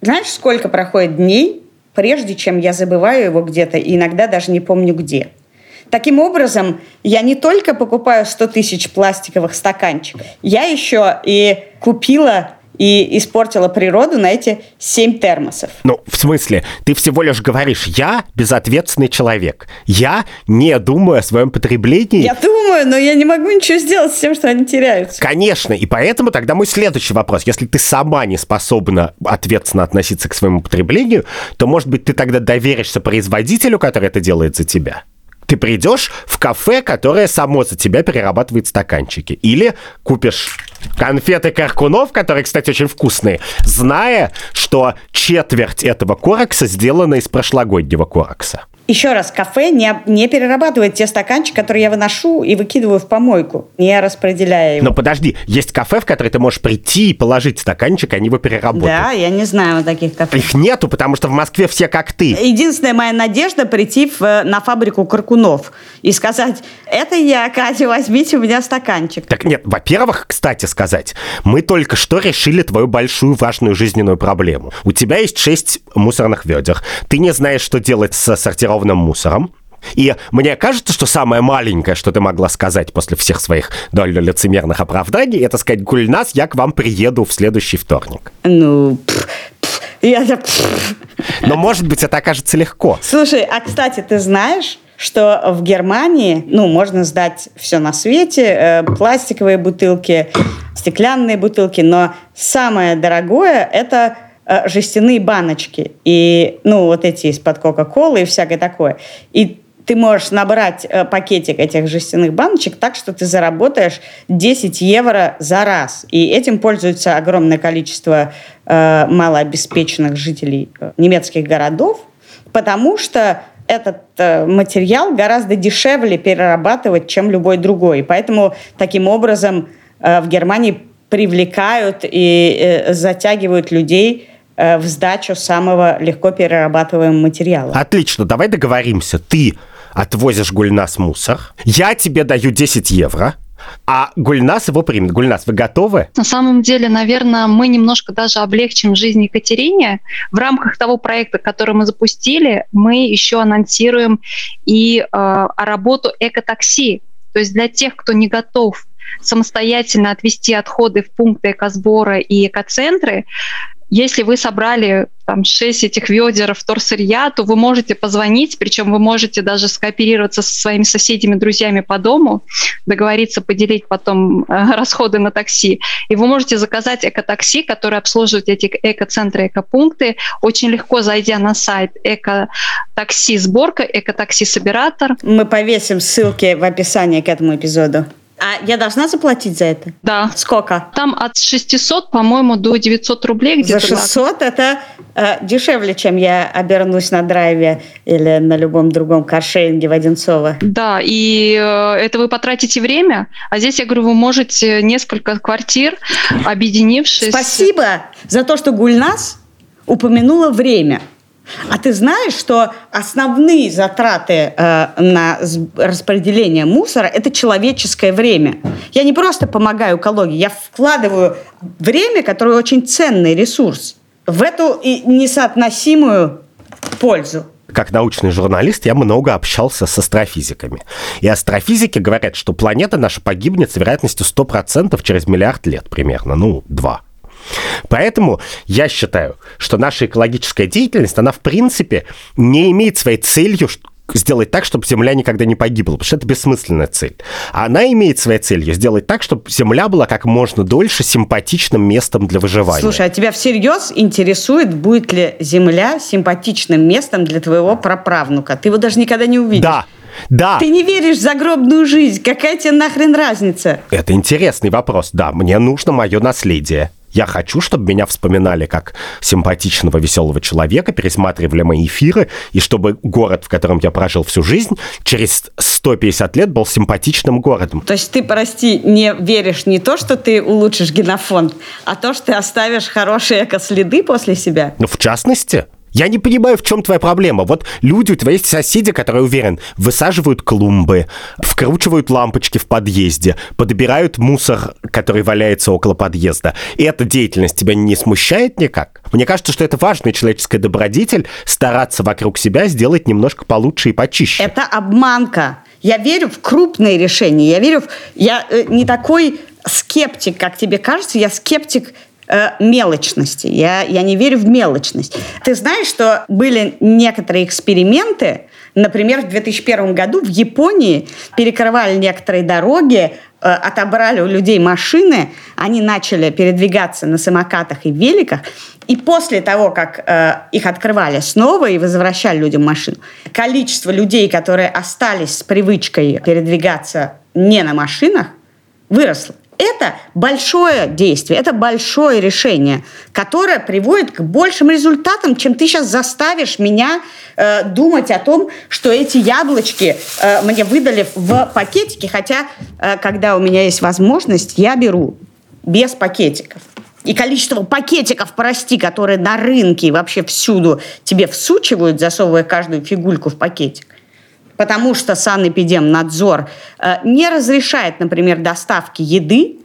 Знаешь, 0.00 0.28
сколько 0.28 0.68
проходит 0.68 1.16
дней, 1.16 1.62
прежде 1.94 2.34
чем 2.34 2.58
я 2.58 2.72
забываю 2.72 3.24
его 3.24 3.42
где-то, 3.42 3.78
и 3.78 3.96
иногда 3.96 4.26
даже 4.26 4.52
не 4.52 4.60
помню 4.60 4.94
где. 4.94 5.28
Таким 5.90 6.18
образом, 6.18 6.80
я 7.02 7.20
не 7.20 7.34
только 7.34 7.74
покупаю 7.74 8.26
100 8.26 8.48
тысяч 8.48 8.90
пластиковых 8.90 9.54
стаканчиков, 9.54 10.26
я 10.42 10.64
еще 10.64 11.20
и 11.24 11.64
купила 11.80 12.53
и 12.78 13.16
испортила 13.18 13.68
природу 13.68 14.18
на 14.18 14.30
эти 14.30 14.60
семь 14.78 15.18
термосов. 15.18 15.70
Ну, 15.84 16.00
в 16.06 16.16
смысле, 16.16 16.64
ты 16.84 16.94
всего 16.94 17.22
лишь 17.22 17.40
говоришь, 17.40 17.84
я 17.86 18.24
безответственный 18.34 19.08
человек. 19.08 19.68
Я 19.86 20.24
не 20.46 20.78
думаю 20.78 21.20
о 21.20 21.22
своем 21.22 21.50
потреблении. 21.50 22.22
Я 22.22 22.34
думаю, 22.34 22.86
но 22.86 22.96
я 22.96 23.14
не 23.14 23.24
могу 23.24 23.50
ничего 23.50 23.78
сделать 23.78 24.12
с 24.12 24.18
тем, 24.18 24.34
что 24.34 24.48
они 24.48 24.64
теряются. 24.64 25.20
Конечно, 25.20 25.72
и 25.72 25.86
поэтому 25.86 26.30
тогда 26.30 26.54
мой 26.54 26.66
следующий 26.66 27.14
вопрос. 27.14 27.44
Если 27.46 27.66
ты 27.66 27.78
сама 27.78 28.26
не 28.26 28.36
способна 28.36 29.14
ответственно 29.24 29.82
относиться 29.84 30.28
к 30.28 30.34
своему 30.34 30.60
потреблению, 30.60 31.24
то, 31.56 31.66
может 31.66 31.88
быть, 31.88 32.04
ты 32.04 32.12
тогда 32.12 32.40
доверишься 32.40 33.00
производителю, 33.00 33.78
который 33.78 34.08
это 34.08 34.20
делает 34.20 34.56
за 34.56 34.64
тебя? 34.64 35.04
Ты 35.54 35.56
придешь 35.56 36.10
в 36.26 36.38
кафе, 36.38 36.82
которое 36.82 37.28
само 37.28 37.62
за 37.62 37.76
тебя 37.76 38.02
перерабатывает 38.02 38.66
стаканчики. 38.66 39.34
Или 39.34 39.74
купишь 40.02 40.58
конфеты 40.98 41.52
Каркунов, 41.52 42.10
которые, 42.12 42.42
кстати, 42.42 42.70
очень 42.70 42.88
вкусные, 42.88 43.40
зная, 43.64 44.32
что 44.52 44.94
четверть 45.12 45.84
этого 45.84 46.16
коракса 46.16 46.66
сделана 46.66 47.14
из 47.14 47.28
прошлогоднего 47.28 48.04
коракса. 48.04 48.64
Еще 48.86 49.14
раз, 49.14 49.30
кафе 49.30 49.70
не, 49.70 49.94
не 50.04 50.28
перерабатывает 50.28 50.92
те 50.92 51.06
стаканчики, 51.06 51.56
которые 51.56 51.84
я 51.84 51.90
выношу 51.90 52.42
и 52.42 52.54
выкидываю 52.54 52.98
в 52.98 53.08
помойку, 53.08 53.68
не 53.78 53.98
распределяя 53.98 54.76
его. 54.76 54.84
Но 54.84 54.92
подожди, 54.92 55.36
есть 55.46 55.72
кафе, 55.72 56.00
в 56.00 56.04
которое 56.04 56.28
ты 56.28 56.38
можешь 56.38 56.60
прийти 56.60 57.10
и 57.10 57.14
положить 57.14 57.58
стаканчик, 57.58 58.12
они 58.12 58.26
его 58.26 58.36
переработают. 58.36 58.84
Да, 58.84 59.10
я 59.12 59.30
не 59.30 59.44
знаю 59.46 59.84
таких 59.84 60.14
кафе. 60.14 60.36
Их 60.36 60.52
нету, 60.52 60.88
потому 60.88 61.16
что 61.16 61.28
в 61.28 61.30
Москве 61.30 61.66
все 61.66 61.88
как 61.88 62.12
ты. 62.12 62.32
Единственная 62.32 62.92
моя 62.92 63.14
надежда 63.14 63.64
прийти 63.64 64.12
в, 64.18 64.20
на 64.20 64.60
фабрику 64.60 65.06
Каркунов 65.06 65.72
и 66.02 66.12
сказать, 66.12 66.62
это 66.84 67.14
я, 67.14 67.48
Катя, 67.48 67.88
возьмите 67.88 68.36
у 68.36 68.40
меня 68.40 68.60
стаканчик. 68.60 69.24
Так 69.24 69.44
нет, 69.44 69.62
во-первых, 69.64 70.26
кстати 70.28 70.66
сказать, 70.66 71.14
мы 71.42 71.62
только 71.62 71.96
что 71.96 72.18
решили 72.18 72.60
твою 72.60 72.86
большую 72.86 73.32
важную 73.32 73.74
жизненную 73.74 74.18
проблему. 74.18 74.72
У 74.84 74.92
тебя 74.92 75.16
есть 75.18 75.38
шесть 75.38 75.80
мусорных 75.94 76.44
ведер. 76.44 76.82
Ты 77.08 77.16
не 77.16 77.32
знаешь, 77.32 77.62
что 77.62 77.80
делать 77.80 78.12
с 78.12 78.36
сортировкой 78.36 78.73
сортированным 78.74 78.98
мусором. 78.98 79.52
И 79.94 80.14
мне 80.32 80.56
кажется, 80.56 80.94
что 80.94 81.04
самое 81.04 81.42
маленькое, 81.42 81.94
что 81.94 82.10
ты 82.10 82.18
могла 82.18 82.48
сказать 82.48 82.92
после 82.92 83.16
всех 83.18 83.38
своих 83.40 83.70
довольно 83.92 84.20
лицемерных 84.20 84.80
оправданий, 84.80 85.38
это 85.40 85.58
сказать, 85.58 85.82
Гульнас, 85.82 86.30
я 86.34 86.46
к 86.46 86.54
вам 86.54 86.72
приеду 86.72 87.24
в 87.24 87.32
следующий 87.32 87.76
вторник. 87.76 88.32
Ну, 88.44 88.96
пф, 89.06 89.28
пф, 89.60 89.80
я... 90.00 90.38
Но, 91.42 91.56
может 91.56 91.86
быть, 91.86 92.02
это 92.02 92.16
окажется 92.16 92.56
легко. 92.56 92.98
Слушай, 93.02 93.42
а, 93.42 93.60
кстати, 93.60 94.00
ты 94.00 94.18
знаешь, 94.18 94.78
что 94.96 95.52
в 95.52 95.62
Германии, 95.62 96.42
ну, 96.46 96.66
можно 96.66 97.04
сдать 97.04 97.50
все 97.56 97.78
на 97.78 97.92
свете, 97.92 98.44
э, 98.46 98.82
пластиковые 98.84 99.58
бутылки, 99.58 100.28
стеклянные 100.74 101.36
бутылки, 101.36 101.82
но 101.82 102.14
самое 102.34 102.96
дорогое– 102.96 103.68
это 103.72 104.16
жестяные 104.66 105.20
баночки. 105.20 105.92
И, 106.04 106.58
ну, 106.64 106.84
вот 106.86 107.04
эти 107.04 107.28
из-под 107.28 107.58
Кока-Колы 107.58 108.22
и 108.22 108.24
всякое 108.24 108.58
такое. 108.58 108.98
И 109.32 109.60
ты 109.86 109.96
можешь 109.96 110.30
набрать 110.30 110.86
э, 110.88 111.04
пакетик 111.04 111.58
этих 111.58 111.88
жестяных 111.88 112.32
баночек 112.32 112.76
так, 112.76 112.94
что 112.94 113.12
ты 113.12 113.26
заработаешь 113.26 114.00
10 114.28 114.80
евро 114.80 115.36
за 115.38 115.64
раз. 115.64 116.06
И 116.10 116.28
этим 116.28 116.58
пользуется 116.58 117.16
огромное 117.16 117.58
количество 117.58 118.32
э, 118.64 119.06
малообеспеченных 119.06 120.16
жителей 120.16 120.70
э, 120.80 120.92
немецких 120.96 121.46
городов, 121.46 122.00
потому 122.52 122.96
что 122.96 123.42
этот 123.66 124.02
э, 124.16 124.46
материал 124.46 125.14
гораздо 125.14 125.56
дешевле 125.56 126.18
перерабатывать, 126.18 127.06
чем 127.06 127.30
любой 127.30 127.58
другой. 127.58 128.02
Поэтому 128.02 128.54
таким 128.78 129.08
образом 129.08 129.68
э, 130.00 130.20
в 130.20 130.28
Германии 130.28 130.80
привлекают 131.10 132.00
и 132.04 132.56
э, 132.58 132.94
затягивают 132.94 133.70
людей 133.70 134.28
Э, 134.28 134.33
в 134.56 134.82
сдачу 134.82 135.34
самого 135.34 136.02
легко 136.02 136.30
перерабатываемого 136.30 137.20
материала. 137.20 137.72
Отлично, 137.72 138.24
давай 138.24 138.48
договоримся. 138.48 139.18
Ты 139.18 139.54
отвозишь 139.94 140.52
Гульнас 140.52 140.98
мусор, 140.98 141.54
я 141.64 141.94
тебе 141.94 142.24
даю 142.24 142.50
10 142.50 142.90
евро, 142.90 143.36
а 143.86 144.10
Гульнас 144.16 144.68
его 144.68 144.82
примет. 144.82 145.12
Гульнас, 145.12 145.46
вы 145.46 145.54
готовы? 145.54 146.08
На 146.16 146.24
самом 146.24 146.62
деле, 146.62 146.88
наверное, 146.88 147.46
мы 147.46 147.68
немножко 147.68 148.12
даже 148.12 148.40
облегчим 148.40 148.94
жизнь 148.94 149.22
Екатерине. 149.22 150.00
В 150.32 150.38
рамках 150.38 150.76
того 150.76 150.98
проекта, 150.98 151.38
который 151.38 151.74
мы 151.74 151.86
запустили, 151.86 152.64
мы 152.72 153.06
еще 153.06 153.40
анонсируем 153.40 154.20
и 154.66 155.00
э, 155.00 155.46
работу 155.56 156.10
экотакси. 156.20 157.02
То 157.32 157.38
есть 157.38 157.52
для 157.52 157.68
тех, 157.68 157.96
кто 157.96 158.12
не 158.12 158.28
готов 158.28 158.84
самостоятельно 159.20 160.10
отвести 160.10 160.54
отходы 160.54 161.02
в 161.02 161.10
пункты 161.10 161.52
экосбора 161.52 162.18
и 162.18 162.46
экоцентры, 162.46 163.26
если 163.90 164.22
вы 164.22 164.36
собрали 164.36 165.06
там 165.26 165.44
6 165.44 165.84
этих 165.84 166.08
ведер 166.10 166.54
вторсырья, 166.54 167.30
то 167.30 167.44
вы 167.44 167.56
можете 167.56 167.94
позвонить, 167.94 168.58
причем 168.58 168.92
вы 168.92 168.98
можете 168.98 169.42
даже 169.42 169.68
скооперироваться 169.68 170.42
со 170.42 170.54
своими 170.54 170.82
соседями, 170.82 171.36
друзьями 171.36 171.80
по 171.80 171.98
дому, 171.98 172.42
договориться 172.86 173.40
поделить 173.40 173.88
потом 173.88 174.44
э, 174.44 174.44
расходы 174.76 175.18
на 175.18 175.30
такси. 175.30 175.80
И 176.08 176.16
вы 176.16 176.26
можете 176.26 176.58
заказать 176.58 177.04
экотакси, 177.04 177.62
которое 177.62 177.98
обслуживает 177.98 178.48
эти 178.48 178.70
экоцентры, 178.82 179.46
экопункты, 179.46 180.16
очень 180.42 180.68
легко 180.70 181.02
зайдя 181.02 181.38
на 181.38 181.54
сайт 181.54 181.92
экотакси 182.04 183.38
сборка, 183.38 183.82
экотакси 183.82 184.44
собиратор. 184.44 185.16
Мы 185.22 185.46
повесим 185.46 186.00
ссылки 186.00 186.54
в 186.54 186.64
описании 186.64 187.20
к 187.20 187.28
этому 187.28 187.56
эпизоду. 187.56 188.06
А 188.44 188.62
я 188.66 188.76
должна 188.76 189.08
заплатить 189.08 189.56
за 189.56 189.64
это? 189.64 189.92
Да. 190.02 190.30
Сколько? 190.36 190.88
Там 190.94 191.16
от 191.18 191.38
600, 191.38 192.10
по-моему, 192.10 192.56
до 192.56 192.76
900 192.76 193.24
рублей 193.24 193.62
где-то. 193.62 193.80
За 193.80 193.96
600 193.96 194.38
так. 194.38 194.48
это 194.52 194.78
э, 195.14 195.46
дешевле, 195.46 195.94
чем 195.94 196.16
я 196.16 196.50
обернусь 196.52 197.10
на 197.10 197.22
драйве 197.22 197.80
или 198.04 198.38
на 198.40 198.58
любом 198.58 198.92
другом 198.92 199.24
каршеринге 199.24 199.88
в 199.88 199.92
Одинцово. 199.92 200.58
Да, 200.60 201.00
и 201.02 201.58
э, 201.58 201.94
это 201.94 202.18
вы 202.18 202.28
потратите 202.28 202.82
время, 202.82 203.28
а 203.48 203.58
здесь, 203.58 203.78
я 203.78 203.86
говорю, 203.86 204.02
вы 204.02 204.12
можете 204.12 204.82
несколько 204.82 205.38
квартир, 205.38 205.96
объединившись... 206.44 207.30
Спасибо 207.30 208.04
за 208.28 208.44
то, 208.44 208.58
что 208.58 208.72
Гульнас 208.72 209.38
упомянула 209.86 210.50
время. 210.50 211.00
А 211.68 211.78
ты 211.78 211.92
знаешь, 211.92 212.34
что 212.34 212.72
основные 212.90 213.70
затраты 213.70 214.54
э, 214.56 214.86
на 214.98 215.38
распределение 215.76 216.64
мусора– 216.64 217.06
это 217.14 217.30
человеческое 217.30 218.12
время. 218.12 218.58
Я 218.92 219.02
не 219.02 219.12
просто 219.12 219.46
помогаю 219.46 219.98
экологии, 219.98 220.36
я 220.36 220.50
вкладываю 220.50 221.36
время, 221.78 222.22
которое 222.22 222.56
очень 222.56 222.86
ценный 222.86 223.34
ресурс, 223.34 223.96
в 224.26 224.42
эту 224.42 224.80
несоотносимую 224.82 226.42
пользу. 226.98 227.44
как 227.72 227.90
научный 227.90 228.30
журналист, 228.30 228.86
я 228.86 228.94
много 228.94 229.34
общался 229.34 229.86
с 229.86 229.98
астрофизиками. 229.98 230.82
И 231.20 231.28
астрофизики 231.28 231.98
говорят, 231.98 232.36
что 232.36 232.52
планета 232.52 232.96
наша 232.96 233.20
погибнет 233.20 233.70
с 233.70 233.76
вероятностью 233.76 234.24
100% 234.24 234.98
через 235.02 235.26
миллиард 235.26 235.66
лет 235.66 235.90
примерно, 235.90 236.36
ну, 236.36 236.62
два. 236.68 237.02
Поэтому 237.88 238.40
я 238.66 238.88
считаю, 238.88 239.36
что 239.58 239.78
наша 239.78 240.06
экологическая 240.06 240.66
деятельность, 240.66 241.18
она 241.18 241.32
в 241.32 241.40
принципе 241.40 242.04
не 242.36 242.70
имеет 242.70 242.98
своей 242.98 243.18
целью 243.18 243.68
сделать 244.12 244.50
так, 244.50 244.64
чтобы 244.64 244.86
Земля 244.86 245.14
никогда 245.14 245.44
не 245.44 245.54
погибла, 245.54 245.94
потому 245.94 246.06
что 246.06 246.16
это 246.16 246.26
бессмысленная 246.26 246.86
цель. 246.86 247.16
А 247.52 247.66
она 247.66 247.86
имеет 247.86 248.18
своей 248.18 248.38
целью 248.38 248.74
сделать 248.74 249.06
так, 249.06 249.22
чтобы 249.22 249.50
Земля 249.50 249.88
была 249.88 250.06
как 250.06 250.24
можно 250.24 250.62
дольше 250.62 251.02
симпатичным 251.02 251.82
местом 251.82 252.26
для 252.26 252.38
выживания. 252.38 252.80
Слушай, 252.80 253.06
а 253.06 253.08
тебя 253.08 253.32
всерьез 253.32 253.92
интересует, 253.94 254.74
будет 254.74 255.12
ли 255.12 255.36
Земля 255.40 255.98
симпатичным 255.98 256.86
местом 256.86 257.24
для 257.24 257.40
твоего 257.40 257.76
праправнука? 257.76 258.56
Ты 258.56 258.68
его 258.68 258.76
даже 258.76 259.00
никогда 259.00 259.26
не 259.26 259.38
увидишь. 259.38 259.62
Да, 259.62 259.86
да. 260.28 260.58
Ты 260.58 260.68
не 260.68 260.82
веришь 260.82 261.18
в 261.18 261.20
загробную 261.20 261.86
жизнь. 261.86 262.22
Какая 262.22 262.56
тебе 262.56 262.72
нахрен 262.72 263.14
разница? 263.14 263.80
Это 263.90 264.12
интересный 264.12 264.70
вопрос. 264.70 265.10
Да, 265.12 265.32
мне 265.32 265.58
нужно 265.58 265.92
мое 265.92 266.20
наследие. 266.20 266.90
Я 267.14 267.26
хочу, 267.26 267.60
чтобы 267.60 267.92
меня 267.92 268.06
вспоминали 268.06 268.66
как 268.66 268.94
симпатичного, 269.20 269.98
веселого 269.98 270.40
человека, 270.40 270.92
пересматривали 270.92 271.62
мои 271.62 271.86
эфиры, 271.86 272.28
и 272.52 272.60
чтобы 272.60 272.98
город, 273.02 273.44
в 273.44 273.48
котором 273.48 273.78
я 273.82 273.90
прожил 273.92 274.24
всю 274.24 274.42
жизнь, 274.42 274.74
через 275.04 275.44
150 275.56 276.36
лет 276.36 276.50
был 276.50 276.66
симпатичным 276.66 277.40
городом. 277.40 277.80
То 277.82 277.92
есть 277.92 278.10
ты, 278.10 278.22
прости, 278.22 278.80
не 278.80 279.14
веришь 279.14 279.66
не 279.66 279.78
то, 279.78 279.96
что 279.96 280.16
ты 280.16 280.42
улучшишь 280.42 280.90
генофонд, 280.90 281.54
а 281.84 281.94
то, 281.94 282.14
что 282.14 282.26
ты 282.26 282.32
оставишь 282.32 282.88
хорошие 282.88 283.44
экоследы 283.44 284.02
после 284.02 284.34
себя? 284.34 284.74
Ну, 284.78 284.88
в 284.88 284.98
частности. 284.98 285.66
Я 285.94 286.08
не 286.08 286.18
понимаю, 286.18 286.58
в 286.58 286.62
чем 286.62 286.82
твоя 286.82 286.98
проблема. 286.98 287.44
Вот 287.44 287.64
люди, 287.80 288.12
у 288.12 288.16
тебя 288.16 288.32
есть 288.32 288.46
соседи, 288.46 288.90
которые, 288.90 289.22
уверен, 289.22 289.60
высаживают 289.76 290.42
клумбы, 290.42 291.06
вкручивают 291.38 292.10
лампочки 292.10 292.58
в 292.58 292.66
подъезде, 292.66 293.36
подбирают 293.56 294.18
мусор, 294.18 294.74
который 294.90 295.22
валяется 295.22 295.70
около 295.70 295.94
подъезда. 295.94 296.54
И 296.76 296.82
эта 296.82 297.04
деятельность 297.04 297.56
тебя 297.56 297.74
не 297.76 297.94
смущает 297.94 298.58
никак? 298.58 299.02
Мне 299.12 299.24
кажется, 299.24 299.52
что 299.52 299.62
это 299.62 299.76
важный 299.76 300.12
человеческая 300.12 300.58
добродетель 300.58 301.28
стараться 301.44 302.02
вокруг 302.02 302.38
себя 302.38 302.66
сделать 302.66 303.06
немножко 303.06 303.44
получше 303.44 303.90
и 303.90 303.92
почище. 303.92 304.42
Это 304.42 304.64
обманка. 304.64 305.60
Я 305.80 305.98
верю 305.98 306.28
в 306.28 306.40
крупные 306.40 306.98
решения. 306.98 307.50
Я 307.50 307.60
верю 307.60 307.82
в... 307.82 307.88
Я 308.16 308.44
э, 308.50 308.64
не 308.66 308.84
такой 308.84 309.38
скептик, 309.64 310.38
как 310.38 310.56
тебе 310.56 310.78
кажется. 310.78 311.18
Я 311.18 311.30
скептик 311.30 311.94
э, 312.28 312.50
мелочности. 312.60 313.46
Я, 313.46 313.82
я 313.82 314.02
не 314.02 314.16
верю 314.16 314.38
в 314.38 314.46
мелочность. 314.46 315.16
Ты 315.44 315.54
знаешь, 315.54 315.86
что 315.86 316.24
были 316.28 316.74
некоторые 316.80 317.44
эксперименты, 317.44 318.42
например, 318.74 319.22
в 319.22 319.28
2001 319.28 319.94
году 319.94 320.20
в 320.20 320.28
Японии 320.28 321.08
перекрывали 321.36 321.96
некоторые 321.96 322.42
дороги, 322.42 323.12
э, 323.40 323.48
отобрали 323.48 324.20
у 324.20 324.26
людей 324.26 324.58
машины, 324.58 325.30
они 325.56 325.80
начали 325.80 326.30
передвигаться 326.30 327.06
на 327.06 327.18
самокатах 327.18 327.78
и 327.84 327.90
великах, 327.90 328.40
и 328.86 328.96
после 328.96 329.40
того, 329.40 329.70
как 329.70 330.02
э, 330.06 330.34
их 330.52 330.66
открывали 330.66 331.20
снова 331.20 331.68
и 331.68 331.78
возвращали 331.78 332.38
людям 332.38 332.64
машину, 332.64 332.96
количество 333.32 333.90
людей, 333.90 334.28
которые 334.28 334.68
остались 334.68 335.38
с 335.38 335.42
привычкой 335.42 336.20
передвигаться 336.24 337.14
не 337.34 337.62
на 337.62 337.74
машинах, 337.74 338.28
выросло. 338.88 339.34
Это 339.58 339.94
большое 340.14 340.88
действие, 340.88 341.38
это 341.38 341.52
большое 341.52 342.20
решение, 342.20 342.84
которое 343.12 343.60
приводит 343.60 344.10
к 344.10 344.20
большим 344.20 344.70
результатам, 344.70 345.36
чем 345.36 345.54
ты 345.54 345.68
сейчас 345.68 345.86
заставишь 345.86 346.58
меня 346.58 347.00
э, 347.36 347.62
думать 347.64 348.10
о 348.10 348.18
том, 348.18 348.48
что 348.68 348.90
эти 348.90 349.18
яблочки 349.18 349.96
э, 350.20 350.42
мне 350.42 350.64
выдали 350.64 351.06
в 351.14 351.50
пакетике, 351.54 352.08
хотя, 352.08 352.48
э, 352.80 352.96
когда 352.96 353.36
у 353.36 353.40
меня 353.40 353.62
есть 353.62 353.80
возможность, 353.80 354.54
я 354.56 354.74
беру 354.74 355.16
без 355.62 355.92
пакетиков. 355.92 356.62
И 357.04 357.14
количество 357.14 357.62
пакетиков, 357.62 358.34
прости, 358.34 358.78
которые 358.78 359.18
на 359.18 359.36
рынке 359.36 359.92
вообще 359.92 360.24
всюду 360.24 360.80
тебе 361.04 361.26
всучивают, 361.26 362.00
засовывая 362.00 362.44
каждую 362.44 362.84
фигульку 362.84 363.28
в 363.28 363.36
пакетик, 363.36 363.86
потому 364.56 364.94
что 364.94 365.14
санэпидемнадзор 365.14 366.48
э, 366.78 366.96
не 367.04 367.28
разрешает, 367.28 368.00
например, 368.00 368.38
доставки 368.38 369.02
еды, 369.02 369.56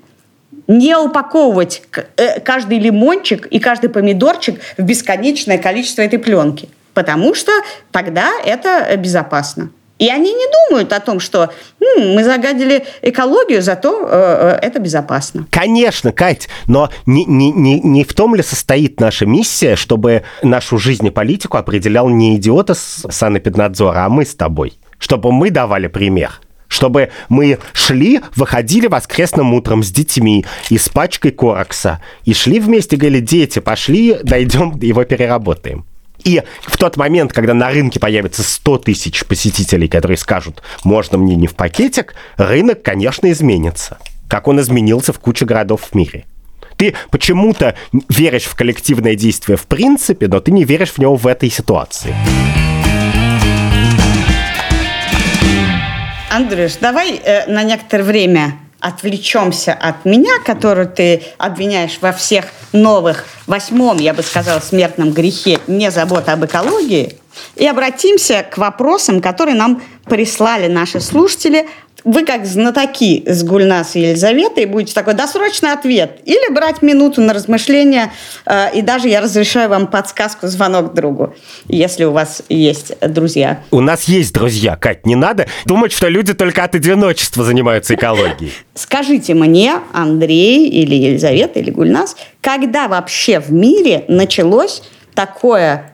не 0.67 0.95
упаковывать 0.95 1.81
э, 2.17 2.39
каждый 2.39 2.79
лимончик 2.79 3.47
и 3.47 3.59
каждый 3.59 3.89
помидорчик 3.89 4.59
в 4.77 4.83
бесконечное 4.83 5.57
количество 5.57 6.01
этой 6.01 6.19
пленки, 6.19 6.69
потому 6.93 7.33
что 7.33 7.51
тогда 7.91 8.29
это 8.45 8.95
безопасно. 8.97 9.71
И 9.99 10.09
они 10.09 10.33
не 10.33 10.45
думают 10.69 10.93
о 10.93 10.99
том, 11.01 11.19
что 11.19 11.51
м, 11.81 12.15
мы 12.15 12.23
загадили 12.23 12.85
экологию, 13.01 13.61
зато 13.61 14.07
э, 14.09 14.57
э 14.61 14.67
это 14.67 14.79
безопасно. 14.79 15.45
Конечно, 15.51 16.11
Кать, 16.11 16.47
но 16.67 16.89
не, 17.05 17.25
не, 17.25 17.51
не, 17.51 17.79
не 17.81 18.03
в 18.03 18.13
том 18.13 18.33
ли 18.33 18.41
состоит 18.41 18.99
наша 18.99 19.25
миссия, 19.25 19.75
чтобы 19.75 20.23
нашу 20.41 20.77
жизнь 20.77 21.05
и 21.05 21.09
политику 21.09 21.57
определял 21.57 22.07
не 22.09 22.37
идиота 22.37 22.73
с 22.73 23.05
санэпиднадзора, 23.09 24.05
а 24.05 24.09
мы 24.09 24.25
с 24.25 24.35
тобой? 24.35 24.73
Чтобы 24.97 25.31
мы 25.31 25.51
давали 25.51 25.87
пример 25.87 26.39
чтобы 26.69 27.09
мы 27.27 27.57
шли, 27.73 28.21
выходили 28.35 28.87
воскресным 28.87 29.53
утром 29.53 29.83
с 29.83 29.91
детьми 29.91 30.45
и 30.69 30.77
с 30.77 30.87
пачкой 30.87 31.31
корокса, 31.31 31.99
и 32.23 32.33
шли 32.33 32.59
вместе, 32.59 32.95
говорили, 32.95 33.21
дети, 33.21 33.57
пошли, 33.57 34.17
дойдем, 34.21 34.77
его 34.79 35.03
переработаем. 35.03 35.85
И 36.23 36.43
в 36.61 36.77
тот 36.77 36.97
момент, 36.97 37.33
когда 37.33 37.53
на 37.53 37.69
рынке 37.69 37.99
появится 37.99 38.43
100 38.43 38.77
тысяч 38.79 39.25
посетителей, 39.25 39.87
которые 39.87 40.17
скажут, 40.17 40.61
можно 40.83 41.17
мне 41.17 41.35
не 41.35 41.47
в 41.47 41.55
пакетик, 41.55 42.15
рынок, 42.37 42.83
конечно, 42.83 43.31
изменится. 43.31 43.97
Как 44.27 44.47
он 44.47 44.59
изменился 44.59 45.13
в 45.13 45.19
куче 45.19 45.45
городов 45.45 45.89
в 45.91 45.95
мире. 45.95 46.25
Ты 46.77 46.95
почему-то 47.09 47.75
веришь 48.07 48.43
в 48.43 48.55
коллективное 48.55 49.15
действие 49.15 49.57
в 49.57 49.65
принципе, 49.65 50.27
но 50.27 50.39
ты 50.39 50.51
не 50.51 50.63
веришь 50.63 50.91
в 50.91 50.97
него 50.97 51.15
в 51.15 51.27
этой 51.27 51.49
ситуации. 51.49 52.15
Андрюш, 56.29 56.75
давай 56.79 57.15
э, 57.17 57.51
на 57.51 57.63
некоторое 57.63 58.03
время 58.03 58.53
отвлечемся 58.79 59.73
от 59.73 60.05
меня, 60.05 60.39
которую 60.45 60.87
ты 60.87 61.23
обвиняешь 61.37 61.99
во 62.01 62.11
всех 62.11 62.45
новых, 62.71 63.25
восьмом, 63.47 63.97
я 63.97 64.13
бы 64.13 64.23
сказала, 64.23 64.59
смертном 64.59 65.11
грехе 65.11 65.59
не 65.67 65.91
забота 65.91 66.33
об 66.33 66.45
экологии, 66.45 67.17
и 67.55 67.67
обратимся 67.67 68.43
к 68.49 68.57
вопросам, 68.57 69.21
которые 69.21 69.55
нам 69.55 69.81
прислали 70.05 70.67
наши 70.67 70.99
слушатели 70.99 71.67
вы 72.03 72.25
как 72.25 72.45
знатоки 72.45 73.23
с 73.25 73.43
Гульнас 73.43 73.95
и 73.95 74.01
Елизаветой 74.01 74.65
будете 74.65 74.93
такой 74.93 75.13
досрочный 75.13 75.71
ответ 75.71 76.19
или 76.25 76.53
брать 76.53 76.81
минуту 76.81 77.21
на 77.21 77.33
размышление, 77.33 78.11
э, 78.45 78.77
и 78.77 78.81
даже 78.81 79.07
я 79.07 79.21
разрешаю 79.21 79.69
вам 79.69 79.87
подсказку 79.87 80.47
звонок 80.47 80.93
другу, 80.93 81.35
если 81.67 82.05
у 82.05 82.11
вас 82.11 82.43
есть 82.49 82.93
друзья. 83.01 83.61
У 83.71 83.81
нас 83.81 84.05
есть 84.05 84.33
друзья, 84.33 84.75
Кать, 84.75 85.05
не 85.05 85.15
надо 85.15 85.47
думать, 85.65 85.91
что 85.91 86.07
люди 86.07 86.33
только 86.33 86.63
от 86.63 86.75
одиночества 86.75 87.43
занимаются 87.43 87.95
экологией. 87.95 88.53
Скажите 88.73 89.33
мне, 89.33 89.73
Андрей 89.93 90.67
или 90.69 90.95
Елизавета 90.95 91.59
или 91.59 91.71
Гульнас, 91.71 92.15
когда 92.41 92.87
вообще 92.87 93.39
в 93.39 93.51
мире 93.51 94.05
началось 94.07 94.81
такое 95.13 95.93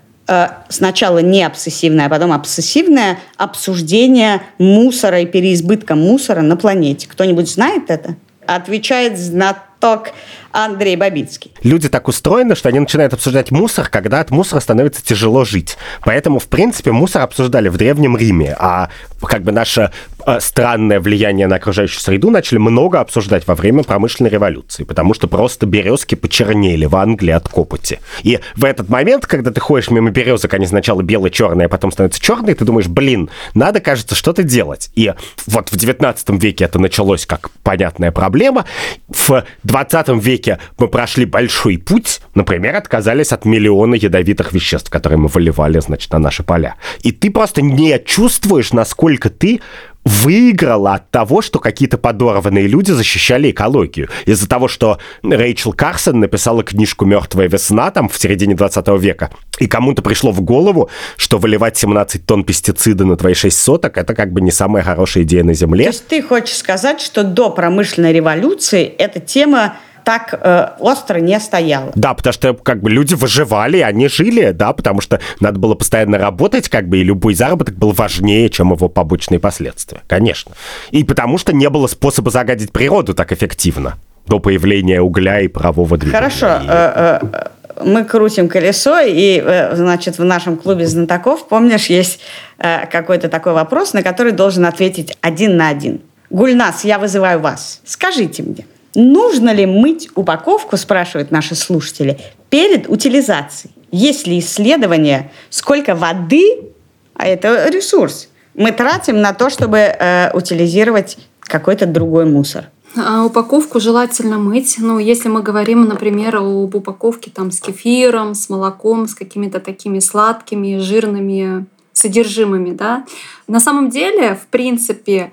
сначала 0.70 1.20
не 1.20 1.44
обсессивное, 1.44 2.08
а 2.08 2.10
потом 2.10 2.32
обсессивное 2.32 3.20
обсуждение 3.38 4.42
мусора 4.58 5.22
и 5.22 5.26
переизбытка 5.26 5.96
мусора 5.96 6.42
на 6.42 6.58
планете. 6.58 7.08
Кто-нибудь 7.08 7.50
знает 7.50 7.90
это? 7.90 8.16
Отвечает 8.48 9.18
знаток 9.18 10.12
Андрей 10.52 10.96
Бабицкий. 10.96 11.52
Люди 11.64 11.90
так 11.90 12.08
устроены, 12.08 12.56
что 12.56 12.70
они 12.70 12.80
начинают 12.80 13.14
обсуждать 13.14 13.52
мусор, 13.52 13.90
когда 13.90 14.20
от 14.20 14.32
мусора 14.32 14.62
становится 14.62 15.04
тяжело 15.04 15.44
жить. 15.44 15.78
Поэтому, 16.04 16.40
в 16.40 16.48
принципе, 16.48 16.92
мусор 16.92 17.24
обсуждали 17.24 17.68
в 17.68 17.78
Древнем 17.78 18.16
Риме, 18.16 18.56
а 18.58 18.90
как 19.22 19.44
бы 19.44 19.52
наше 19.52 19.92
э, 20.15 20.15
странное 20.40 21.00
влияние 21.00 21.48
на 21.48 21.56
окружающую 21.56 22.00
среду 22.00 22.30
начали 22.30 22.58
много 22.58 23.00
обсуждать 23.00 23.48
во 23.48 23.56
время 23.56 23.84
промышленной 23.84 24.30
революции, 24.30 24.84
потому 24.84 25.14
что 25.14 25.28
просто 25.28 25.66
березки 25.66 26.16
почернели 26.16 26.86
в 26.86 26.96
Англии 26.96 27.32
от 27.32 27.50
копоти. 27.50 28.00
И 28.24 28.40
в 28.56 28.66
этот 28.66 28.90
момент, 28.90 29.26
когда 29.26 29.52
ты 29.52 29.60
ходишь 29.60 29.90
мимо 29.90 30.12
березок, 30.12 30.54
они 30.54 30.66
сначала 30.68 31.02
бело-черные, 31.02 31.66
а 31.66 31.70
потом 31.70 31.92
становятся 31.92 32.22
черные, 32.22 32.56
ты 32.56 32.66
думаешь, 32.66 32.88
блин, 32.88 33.30
надо, 33.54 33.80
кажется, 33.80 34.16
что-то 34.16 34.44
делать. 34.44 34.92
И 34.96 35.14
вот 35.48 35.70
в 35.70 35.76
19 35.76 36.30
веке 36.42 36.66
это 36.66 36.80
началось 36.80 37.26
как 37.26 37.50
понятная 37.64 38.12
проблема. 38.12 38.66
В 39.08 39.44
20 39.64 40.10
веке 40.24 40.36
веке 40.36 40.60
мы 40.78 40.88
прошли 40.88 41.26
большой 41.26 41.78
путь, 41.78 42.22
например, 42.34 42.76
отказались 42.76 43.32
от 43.32 43.46
миллиона 43.46 43.96
ядовитых 43.96 44.54
веществ, 44.54 44.90
которые 44.90 45.20
мы 45.20 45.28
выливали, 45.28 45.80
значит, 45.80 46.12
на 46.12 46.20
наши 46.20 46.44
поля. 46.44 46.76
И 47.02 47.12
ты 47.12 47.32
просто 47.32 47.62
не 47.62 47.98
чувствуешь, 48.00 48.74
насколько 48.74 49.30
ты 49.30 49.62
выиграла 50.06 50.94
от 50.94 51.10
того, 51.10 51.42
что 51.42 51.60
какие-то 51.60 51.98
подорванные 51.98 52.68
люди 52.68 52.92
защищали 52.92 53.50
экологию. 53.52 54.10
Из-за 54.26 54.48
того, 54.48 54.68
что 54.68 55.00
Рэйчел 55.24 55.74
Карсон 55.74 56.20
написала 56.20 56.64
книжку 56.64 57.06
«Мертвая 57.06 57.50
весна» 57.50 57.90
там 57.90 58.08
в 58.08 58.18
середине 58.18 58.56
20 58.56 58.88
века, 59.00 59.32
и 59.60 59.68
кому-то 59.68 60.02
пришло 60.02 60.32
в 60.32 60.42
голову, 60.42 60.90
что 61.18 61.40
выливать 61.40 61.76
17 61.78 62.26
тонн 62.26 62.44
пестицида 62.44 63.06
на 63.06 63.18
твои 63.18 63.34
6 63.34 63.58
соток– 63.58 63.98
это 64.00 64.14
как 64.14 64.32
бы 64.32 64.42
не 64.42 64.52
самая 64.52 64.84
хорошая 64.84 65.24
идея 65.24 65.44
на 65.44 65.54
Земле. 65.54 65.86
То 65.86 65.92
есть 65.92 66.08
ты 66.08 66.22
хочешь 66.22 66.58
сказать, 66.58 67.02
что 67.02 67.24
до 67.24 67.50
промышленной 67.50 68.14
революции 68.14 68.84
эта 68.86 69.20
тема 69.20 69.78
так 70.06 70.40
э, 70.40 70.70
остро 70.80 71.20
не 71.20 71.38
стояла. 71.40 71.92
Да, 71.96 72.14
потому 72.14 72.34
что 72.34 72.54
как 72.54 72.82
бы 72.82 72.90
люди 72.90 73.16
выживали, 73.16 73.80
они 73.80 74.08
жили, 74.08 74.52
да, 74.52 74.72
потому 74.72 75.02
что 75.02 75.20
надо 75.40 75.60
было 75.60 75.76
постоянно 75.76 76.18
работать, 76.18 76.70
как 76.70 76.88
бы, 76.88 77.00
и 77.00 77.04
любой 77.04 77.34
заработок 77.34 77.76
был 77.76 77.92
важнее, 77.92 78.50
чем 78.50 78.72
его 78.72 78.88
побочные 78.88 79.40
последствия, 79.40 80.02
конечно. 80.08 80.54
И 80.92 81.04
потому 81.04 81.38
что 81.38 81.54
не 81.54 81.70
было 81.70 81.88
способа 81.88 82.32
загадить 82.32 82.72
природу 82.72 83.14
так 83.14 83.32
эффективно 83.32 83.96
до 84.28 84.40
появления 84.40 85.02
угля 85.02 85.42
и 85.42 85.48
парового 85.48 85.98
двигателя. 85.98 86.30
Хорошо, 86.30 86.48
э, 86.68 87.20
э, 87.32 87.84
мы 87.84 88.06
крутим 88.06 88.48
колесо, 88.48 89.00
и, 89.00 89.42
э, 89.44 89.76
значит, 89.76 90.18
в 90.18 90.24
нашем 90.24 90.58
клубе 90.58 90.88
знатоков, 90.88 91.48
помнишь, 91.48 91.88
есть 91.88 92.20
какой-то 92.58 93.28
такой 93.28 93.52
вопрос, 93.52 93.94
на 93.94 94.02
который 94.02 94.32
должен 94.32 94.66
ответить 94.66 95.18
один 95.22 95.58
на 95.58 95.68
один. 95.68 96.00
Гульнас, 96.30 96.86
я 96.86 97.00
вызываю 97.00 97.40
вас. 97.40 97.82
Скажите 97.84 98.44
мне, 98.44 98.66
Нужно 98.96 99.54
ли 99.54 99.66
мыть 99.66 100.10
упаковку, 100.16 100.78
спрашивают 100.78 101.30
наши 101.30 101.54
слушатели, 101.54 102.20
перед 102.50 102.90
утилизацией? 102.90 103.74
Есть 103.92 104.26
ли 104.26 104.40
исследование, 104.40 105.32
сколько 105.50 105.96
воды, 105.96 106.72
а 107.14 107.28
это 107.28 107.68
ресурс, 107.70 108.30
мы 108.54 108.72
тратим 108.72 109.22
на 109.22 109.34
то, 109.34 109.50
чтобы 109.50 109.78
э, 109.78 110.32
утилизировать 110.34 111.18
какой-то 111.42 111.86
другой 111.86 112.26
мусор? 112.26 112.70
А 112.98 113.26
упаковку 113.26 113.82
желательно 113.82 114.38
мыть. 114.38 114.76
Ну, 114.78 115.00
если 115.00 115.28
мы 115.28 115.42
говорим, 115.42 115.86
например, 115.86 116.38
об 116.38 116.74
упаковке 116.74 117.30
там 117.30 117.52
с 117.52 117.60
кефиром, 117.60 118.34
с 118.34 118.48
молоком, 118.48 119.08
с 119.08 119.14
какими-то 119.14 119.60
такими 119.60 120.00
сладкими, 120.00 120.78
жирными 120.78 121.66
содержимыми, 121.92 122.72
да. 122.72 123.06
На 123.48 123.60
самом 123.60 123.90
деле, 123.90 124.36
в 124.36 124.48
принципе, 124.48 125.32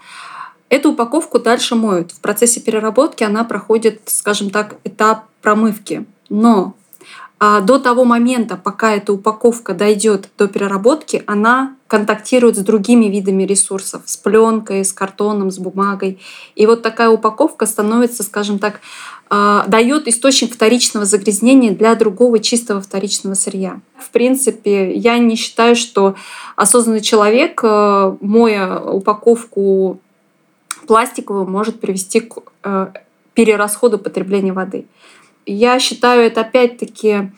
Эту 0.72 0.92
упаковку 0.92 1.38
дальше 1.38 1.74
моют. 1.74 2.12
В 2.12 2.20
процессе 2.20 2.58
переработки 2.58 3.22
она 3.22 3.44
проходит, 3.44 4.00
скажем 4.06 4.48
так, 4.48 4.76
этап 4.84 5.24
промывки. 5.42 6.06
Но 6.30 6.72
а, 7.38 7.60
до 7.60 7.78
того 7.78 8.06
момента, 8.06 8.56
пока 8.56 8.92
эта 8.92 9.12
упаковка 9.12 9.74
дойдет 9.74 10.30
до 10.38 10.48
переработки, 10.48 11.24
она 11.26 11.76
контактирует 11.88 12.56
с 12.56 12.60
другими 12.60 13.04
видами 13.04 13.42
ресурсов, 13.42 14.00
с 14.06 14.16
пленкой, 14.16 14.82
с 14.86 14.94
картоном, 14.94 15.50
с 15.50 15.58
бумагой. 15.58 16.18
И 16.54 16.64
вот 16.64 16.80
такая 16.80 17.10
упаковка 17.10 17.66
становится, 17.66 18.22
скажем 18.22 18.58
так, 18.58 18.80
а, 19.28 19.66
дает 19.68 20.08
источник 20.08 20.54
вторичного 20.54 21.04
загрязнения 21.04 21.72
для 21.72 21.94
другого 21.96 22.38
чистого 22.38 22.80
вторичного 22.80 23.34
сырья. 23.34 23.78
В 23.98 24.08
принципе, 24.08 24.94
я 24.94 25.18
не 25.18 25.36
считаю, 25.36 25.76
что 25.76 26.14
осознанный 26.56 27.02
человек, 27.02 27.60
э, 27.62 28.16
моя 28.22 28.82
упаковку 28.82 30.00
пластиковую 30.86 31.46
может 31.46 31.80
привести 31.80 32.20
к 32.20 32.38
э, 32.64 32.88
перерасходу 33.34 33.98
потребления 33.98 34.52
воды. 34.52 34.86
Я 35.46 35.78
считаю, 35.78 36.22
это 36.22 36.42
опять-таки 36.42 37.32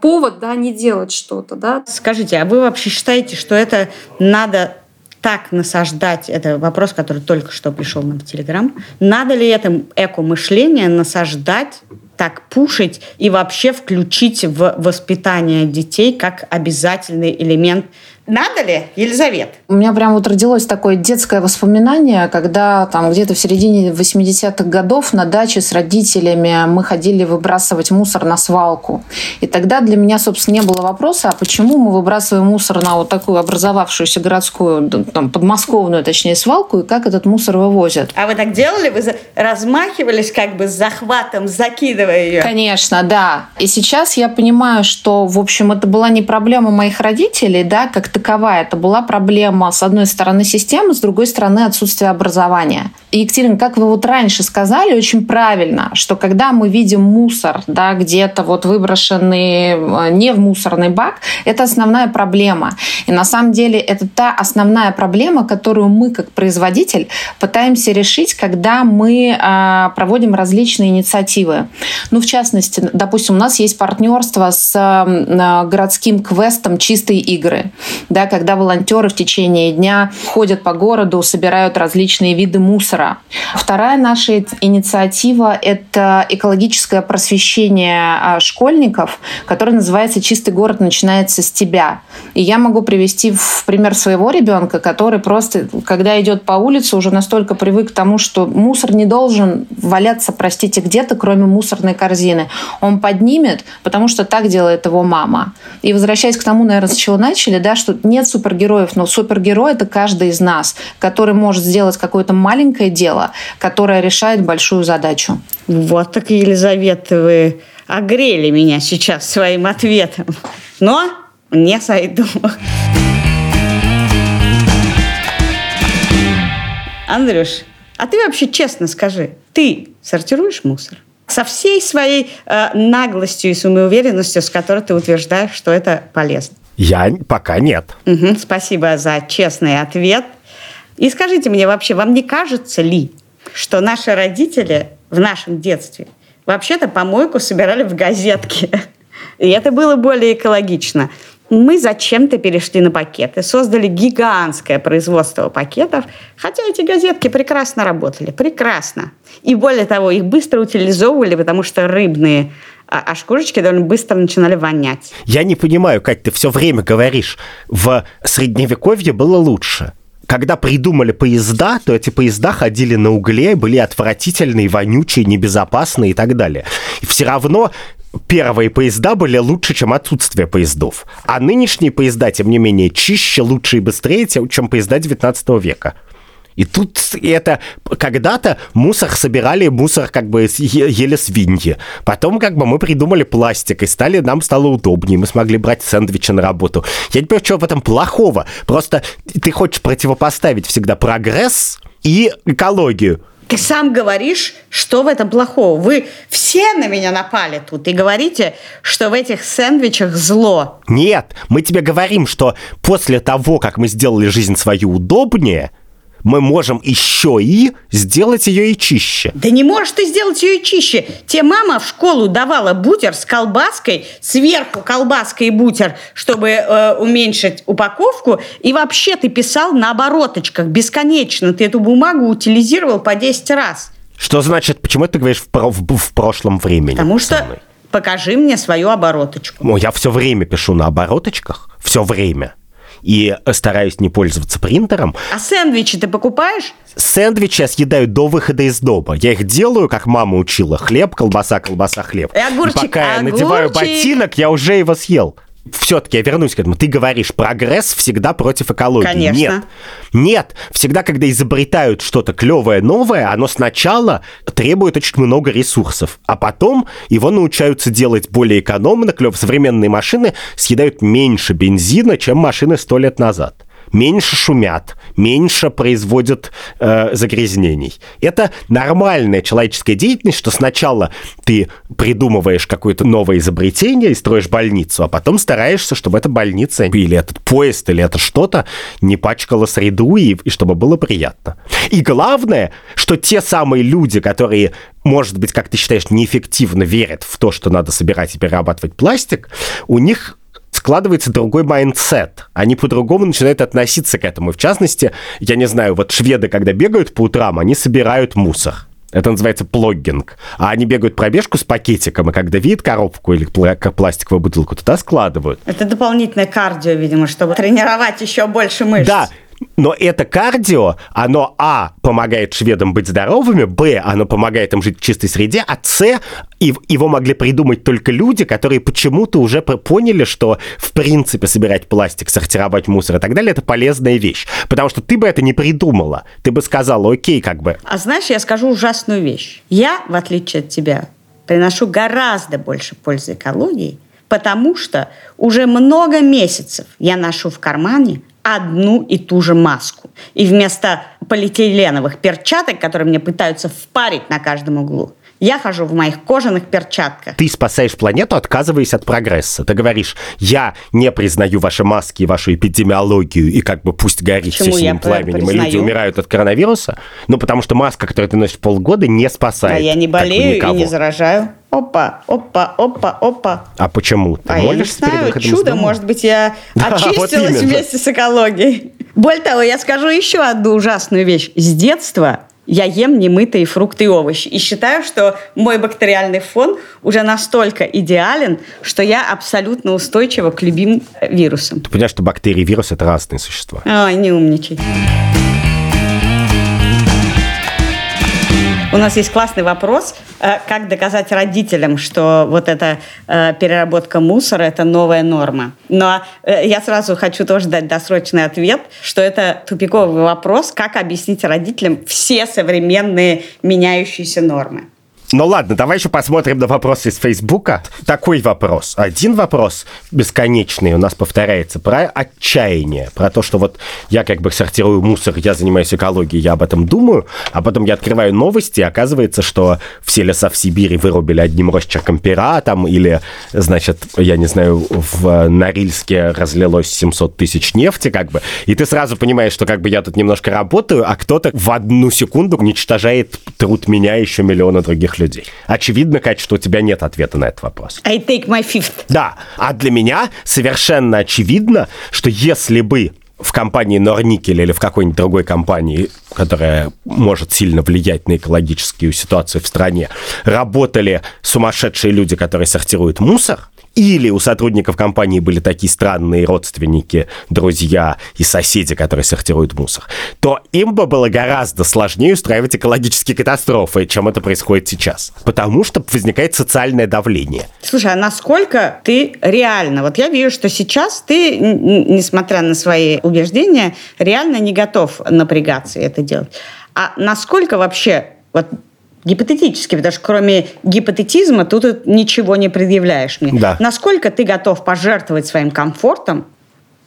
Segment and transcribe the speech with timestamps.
[0.00, 1.56] повод да, не делать что-то.
[1.56, 1.84] Да.
[1.86, 4.76] Скажите, а вы вообще считаете, что это надо
[5.20, 10.88] так насаждать, это вопрос, который только что пришел нам в Телеграм, надо ли это эко-мышление
[10.88, 11.82] насаждать
[12.16, 17.86] так пушить и вообще включить в воспитание детей как обязательный элемент
[18.30, 19.50] надо ли, Елизавет?
[19.68, 25.12] У меня прям вот родилось такое детское воспоминание, когда там где-то в середине 80-х годов
[25.12, 29.02] на даче с родителями мы ходили выбрасывать мусор на свалку.
[29.40, 33.08] И тогда для меня, собственно, не было вопроса, а почему мы выбрасываем мусор на вот
[33.08, 38.10] такую образовавшуюся городскую, там, подмосковную, точнее, свалку, и как этот мусор вывозят.
[38.14, 38.90] А вы так делали?
[38.90, 39.02] Вы
[39.34, 42.42] размахивались как бы с захватом, закидывая ее?
[42.42, 43.46] Конечно, да.
[43.58, 48.08] И сейчас я понимаю, что, в общем, это была не проблема моих родителей, да, как
[48.20, 48.62] таковая.
[48.62, 52.90] Это была проблема, с одной стороны, системы, с другой стороны, отсутствие образования.
[53.10, 57.94] И, Екатерина, как вы вот раньше сказали, очень правильно, что когда мы видим мусор, да,
[57.94, 62.76] где-то вот выброшенный э, не в мусорный бак, это основная проблема.
[63.06, 67.08] И на самом деле это та основная проблема, которую мы, как производитель,
[67.40, 71.66] пытаемся решить, когда мы э, проводим различные инициативы.
[72.10, 77.72] Ну, в частности, допустим, у нас есть партнерство с э, городским квестом «Чистые игры»
[78.10, 82.99] да, когда волонтеры в течение дня ходят по городу, собирают различные виды мусора.
[83.54, 92.02] Вторая наша инициатива– это экологическое просвещение а, школьников, которое называется «Чистый город начинается с тебя».
[92.34, 97.10] И я могу привести в пример своего ребенка, который просто, когда идет по улице, уже
[97.10, 102.48] настолько привык к тому, что мусор не должен валяться, простите, где-то, кроме мусорной корзины.
[102.80, 105.54] Он поднимет, потому что так делает его мама.
[105.82, 109.86] И возвращаясь к тому, наверное, с чего начали, да, что нет супергероев, но супергерой это
[109.86, 115.40] каждый из нас, который может сделать какое-то маленькое дело, которое решает большую задачу.
[115.66, 120.26] Вот так, Елизавета, вы огрели меня сейчас своим ответом.
[120.78, 121.10] Но
[121.50, 122.24] не сойду.
[127.08, 127.62] Андрюш,
[127.96, 130.98] а ты вообще честно скажи, ты сортируешь мусор?
[131.26, 136.56] Со всей своей э, наглостью и самоуверенностью, с которой ты утверждаешь, что это полезно.
[136.76, 137.94] Я пока нет.
[138.06, 140.24] Угу, спасибо за честный ответ.
[141.00, 143.10] И скажите мне вообще, вам не кажется ли,
[143.54, 146.06] что наши родители в нашем детстве
[146.44, 148.70] вообще-то помойку собирали в газетке?
[149.38, 151.10] И это было более экологично.
[151.48, 156.04] Мы зачем-то перешли на пакеты, создали гигантское производство пакетов,
[156.36, 159.12] хотя эти газетки прекрасно работали, прекрасно.
[159.42, 162.52] И более того, их быстро утилизовывали, потому что рыбные
[162.86, 165.12] а, а шкурочки довольно быстро начинали вонять.
[165.24, 169.94] Я не понимаю, как ты все время говоришь, в средневековье было лучше.
[170.30, 176.36] Когда придумали поезда, то эти поезда ходили на угле, были отвратительные, вонючие, небезопасные и так
[176.36, 176.66] далее.
[177.00, 177.72] И все равно
[178.28, 181.04] первые поезда были лучше, чем отсутствие поездов.
[181.24, 185.94] А нынешние поезда, тем не менее, чище, лучше и быстрее, чем поезда 19 века.
[186.60, 187.58] И тут это
[187.98, 191.78] когда-то мусор собирали, мусор как бы ели свиньи.
[192.04, 196.32] Потом как бы мы придумали пластик, и стали, нам стало удобнее, мы смогли брать сэндвичи
[196.32, 196.84] на работу.
[197.12, 198.44] Я не понимаю, что в этом плохого.
[198.66, 199.02] Просто
[199.40, 203.22] ты хочешь противопоставить всегда прогресс и экологию.
[203.48, 205.80] Ты сам говоришь, что в этом плохого.
[205.80, 210.82] Вы все на меня напали тут и говорите, что в этих сэндвичах зло.
[210.88, 215.70] Нет, мы тебе говорим, что после того, как мы сделали жизнь свою удобнее,
[216.24, 219.32] мы можем еще и сделать ее и чище.
[219.34, 221.06] Да не можешь ты сделать ее и чище.
[221.26, 227.62] Те мама в школу давала бутер с колбаской, сверху колбаска и бутер, чтобы э, уменьшить
[227.66, 228.40] упаковку.
[228.60, 231.52] И вообще ты писал на обороточках бесконечно.
[231.52, 233.92] Ты эту бумагу утилизировал по 10 раз.
[234.16, 236.96] Что значит, почему ты говоришь в, в, в прошлом времени?
[236.96, 237.58] Потому что
[237.90, 239.66] покажи мне свою обороточку.
[239.66, 241.70] Ну, я все время пишу на обороточках.
[241.80, 242.54] Все время
[243.02, 245.14] и стараюсь не пользоваться принтером.
[245.34, 246.74] А сэндвичи ты покупаешь?
[246.96, 249.14] Сэндвичи я съедаю до выхода из дома.
[249.14, 250.78] Я их делаю, как мама учила.
[250.78, 252.32] Хлеб, колбаса, колбаса, хлеб.
[252.34, 253.16] И огурчик, и пока огурчик.
[253.16, 255.36] я надеваю ботинок, я уже его съел
[255.72, 256.74] все-таки я вернусь к этому.
[256.74, 259.06] Ты говоришь, прогресс всегда против экологии.
[259.06, 259.38] Конечно.
[259.38, 259.64] Нет.
[260.12, 260.54] Нет.
[260.72, 264.22] Всегда, когда изобретают что-то клевое, новое, оно сначала
[264.54, 269.34] требует очень много ресурсов, а потом его научаются делать более экономно, клево.
[269.36, 277.10] Современные машины съедают меньше бензина, чем машины сто лет назад меньше шумят, меньше производят э,
[277.14, 277.94] загрязнений.
[278.20, 281.10] Это нормальная человеческая деятельность, что сначала
[281.44, 287.16] ты придумываешь какое-то новое изобретение и строишь больницу, а потом стараешься, чтобы эта больница или
[287.16, 288.66] этот поезд, или это что-то
[289.00, 291.56] не пачкало среду и, и чтобы было приятно.
[291.90, 294.72] И главное, что те самые люди, которые
[295.04, 299.48] может быть, как ты считаешь, неэффективно верят в то, что надо собирать и перерабатывать пластик,
[299.88, 300.38] у них
[300.80, 302.46] складывается другой mindset.
[302.54, 304.50] Они по-другому начинают относиться к этому.
[304.52, 308.86] В частности, я не знаю, вот шведы, когда бегают по утрам, они собирают мусор.
[309.12, 310.38] Это называется плоггинг.
[310.56, 315.60] А они бегают пробежку с пакетиком, и когда видят коробку или пластиковую бутылку, туда складывают.
[315.66, 319.06] Это дополнительное кардио, видимо, чтобы тренировать еще больше мышц.
[319.06, 319.28] Да,
[319.76, 325.02] но это кардио, оно, а, помогает шведам быть здоровыми, б, оно помогает им жить в
[325.02, 326.20] чистой среде, а с,
[326.58, 332.88] его могли придумать только люди, которые почему-то уже поняли, что, в принципе, собирать пластик, сортировать
[332.88, 334.46] мусор и так далее, это полезная вещь.
[334.68, 336.24] Потому что ты бы это не придумала.
[336.42, 337.78] Ты бы сказала, окей, как бы.
[337.84, 339.62] А знаешь, я скажу ужасную вещь.
[339.68, 341.08] Я, в отличие от тебя,
[341.46, 349.02] приношу гораздо больше пользы экологии, потому что уже много месяцев я ношу в кармане одну
[349.02, 350.10] и ту же маску.
[350.34, 356.22] И вместо полиэтиленовых перчаток, которые мне пытаются впарить на каждом углу, я хожу в моих
[356.24, 357.34] кожаных перчатках.
[357.36, 359.64] Ты спасаешь планету, отказываясь от прогресса.
[359.64, 364.72] Ты говоришь, я не признаю ваши маски, вашу эпидемиологию, и как бы пусть горит Почему
[364.72, 365.62] все синим пламенем, признаю?
[365.62, 366.98] и люди умирают от коронавируса.
[367.26, 369.78] Ну, потому что маска, которую ты носишь полгода, не спасает.
[369.78, 371.52] А я не болею и не заражаю.
[371.70, 373.64] Опа, опа, опа, опа.
[373.78, 374.36] А почему?
[374.36, 378.92] Ты а я не знаю, чудо, может быть, я очистилась вместе с экологией.
[379.14, 381.50] Более того, я скажу еще одну ужасную вещь.
[381.54, 384.48] С детства я ем немытые фрукты и овощи.
[384.48, 391.02] И считаю, что мой бактериальный фон уже настолько идеален, что я абсолютно устойчива к любым
[391.20, 391.80] вирусам.
[391.80, 393.82] Ты понимаешь, что бактерии и вирусы– это разные существа?
[393.84, 394.78] Ой, не умничай.
[398.92, 402.98] У нас есть классный вопрос, э, как доказать родителям, что вот эта
[403.28, 405.74] э, переработка мусора– это новая норма.
[405.88, 411.44] Но э, я сразу хочу тоже дать досрочный ответ, что это тупиковый вопрос, как объяснить
[411.44, 414.86] родителям все современные меняющиеся нормы.
[415.32, 417.84] Ну ладно, давай еще посмотрим на вопросы из Фейсбука.
[418.04, 418.94] Такой вопрос.
[418.96, 423.10] Один вопрос бесконечный у нас повторяется про отчаяние.
[423.14, 426.84] Про то, что вот я как бы сортирую мусор, я занимаюсь экологией, я об этом
[426.84, 431.70] думаю, а потом я открываю новости, и оказывается, что все леса в Сибири вырубили одним
[431.70, 433.20] росчерком пера, там, или,
[433.52, 438.42] значит, я не знаю, в Норильске разлилось 700 тысяч нефти, как бы.
[438.66, 442.10] И ты сразу понимаешь, что как бы я тут немножко работаю, а кто-то в одну
[442.10, 445.44] секунду уничтожает труд меня еще миллиона других людей.
[445.66, 448.00] Очевидно, Катя, что у тебя нет ответа на этот вопрос.
[448.04, 449.04] I take my fifth.
[449.08, 455.16] Да, а для меня совершенно очевидно, что если бы в компании Норникель или в какой-нибудь
[455.16, 460.08] другой компании, которая может сильно влиять на экологическую ситуацию в стране,
[460.44, 468.16] работали сумасшедшие люди, которые сортируют мусор, или у сотрудников компании были такие странные родственники, друзья
[468.36, 470.04] и соседи, которые сортируют мусор,
[470.40, 475.32] то им бы было гораздо сложнее устраивать экологические катастрофы, чем это происходит сейчас.
[475.44, 477.68] Потому что возникает социальное давление.
[477.82, 480.02] Слушай, а насколько ты реально...
[480.02, 486.02] Вот я вижу, что сейчас ты, несмотря на свои убеждения, реально не готов напрягаться и
[486.02, 486.52] это делать.
[486.94, 488.66] А насколько вообще вот
[489.24, 493.58] Гипотетически, потому что кроме гипотетизма тут ничего не предъявляешь мне.
[493.60, 493.76] Да.
[493.78, 496.46] Насколько ты готов пожертвовать своим комфортом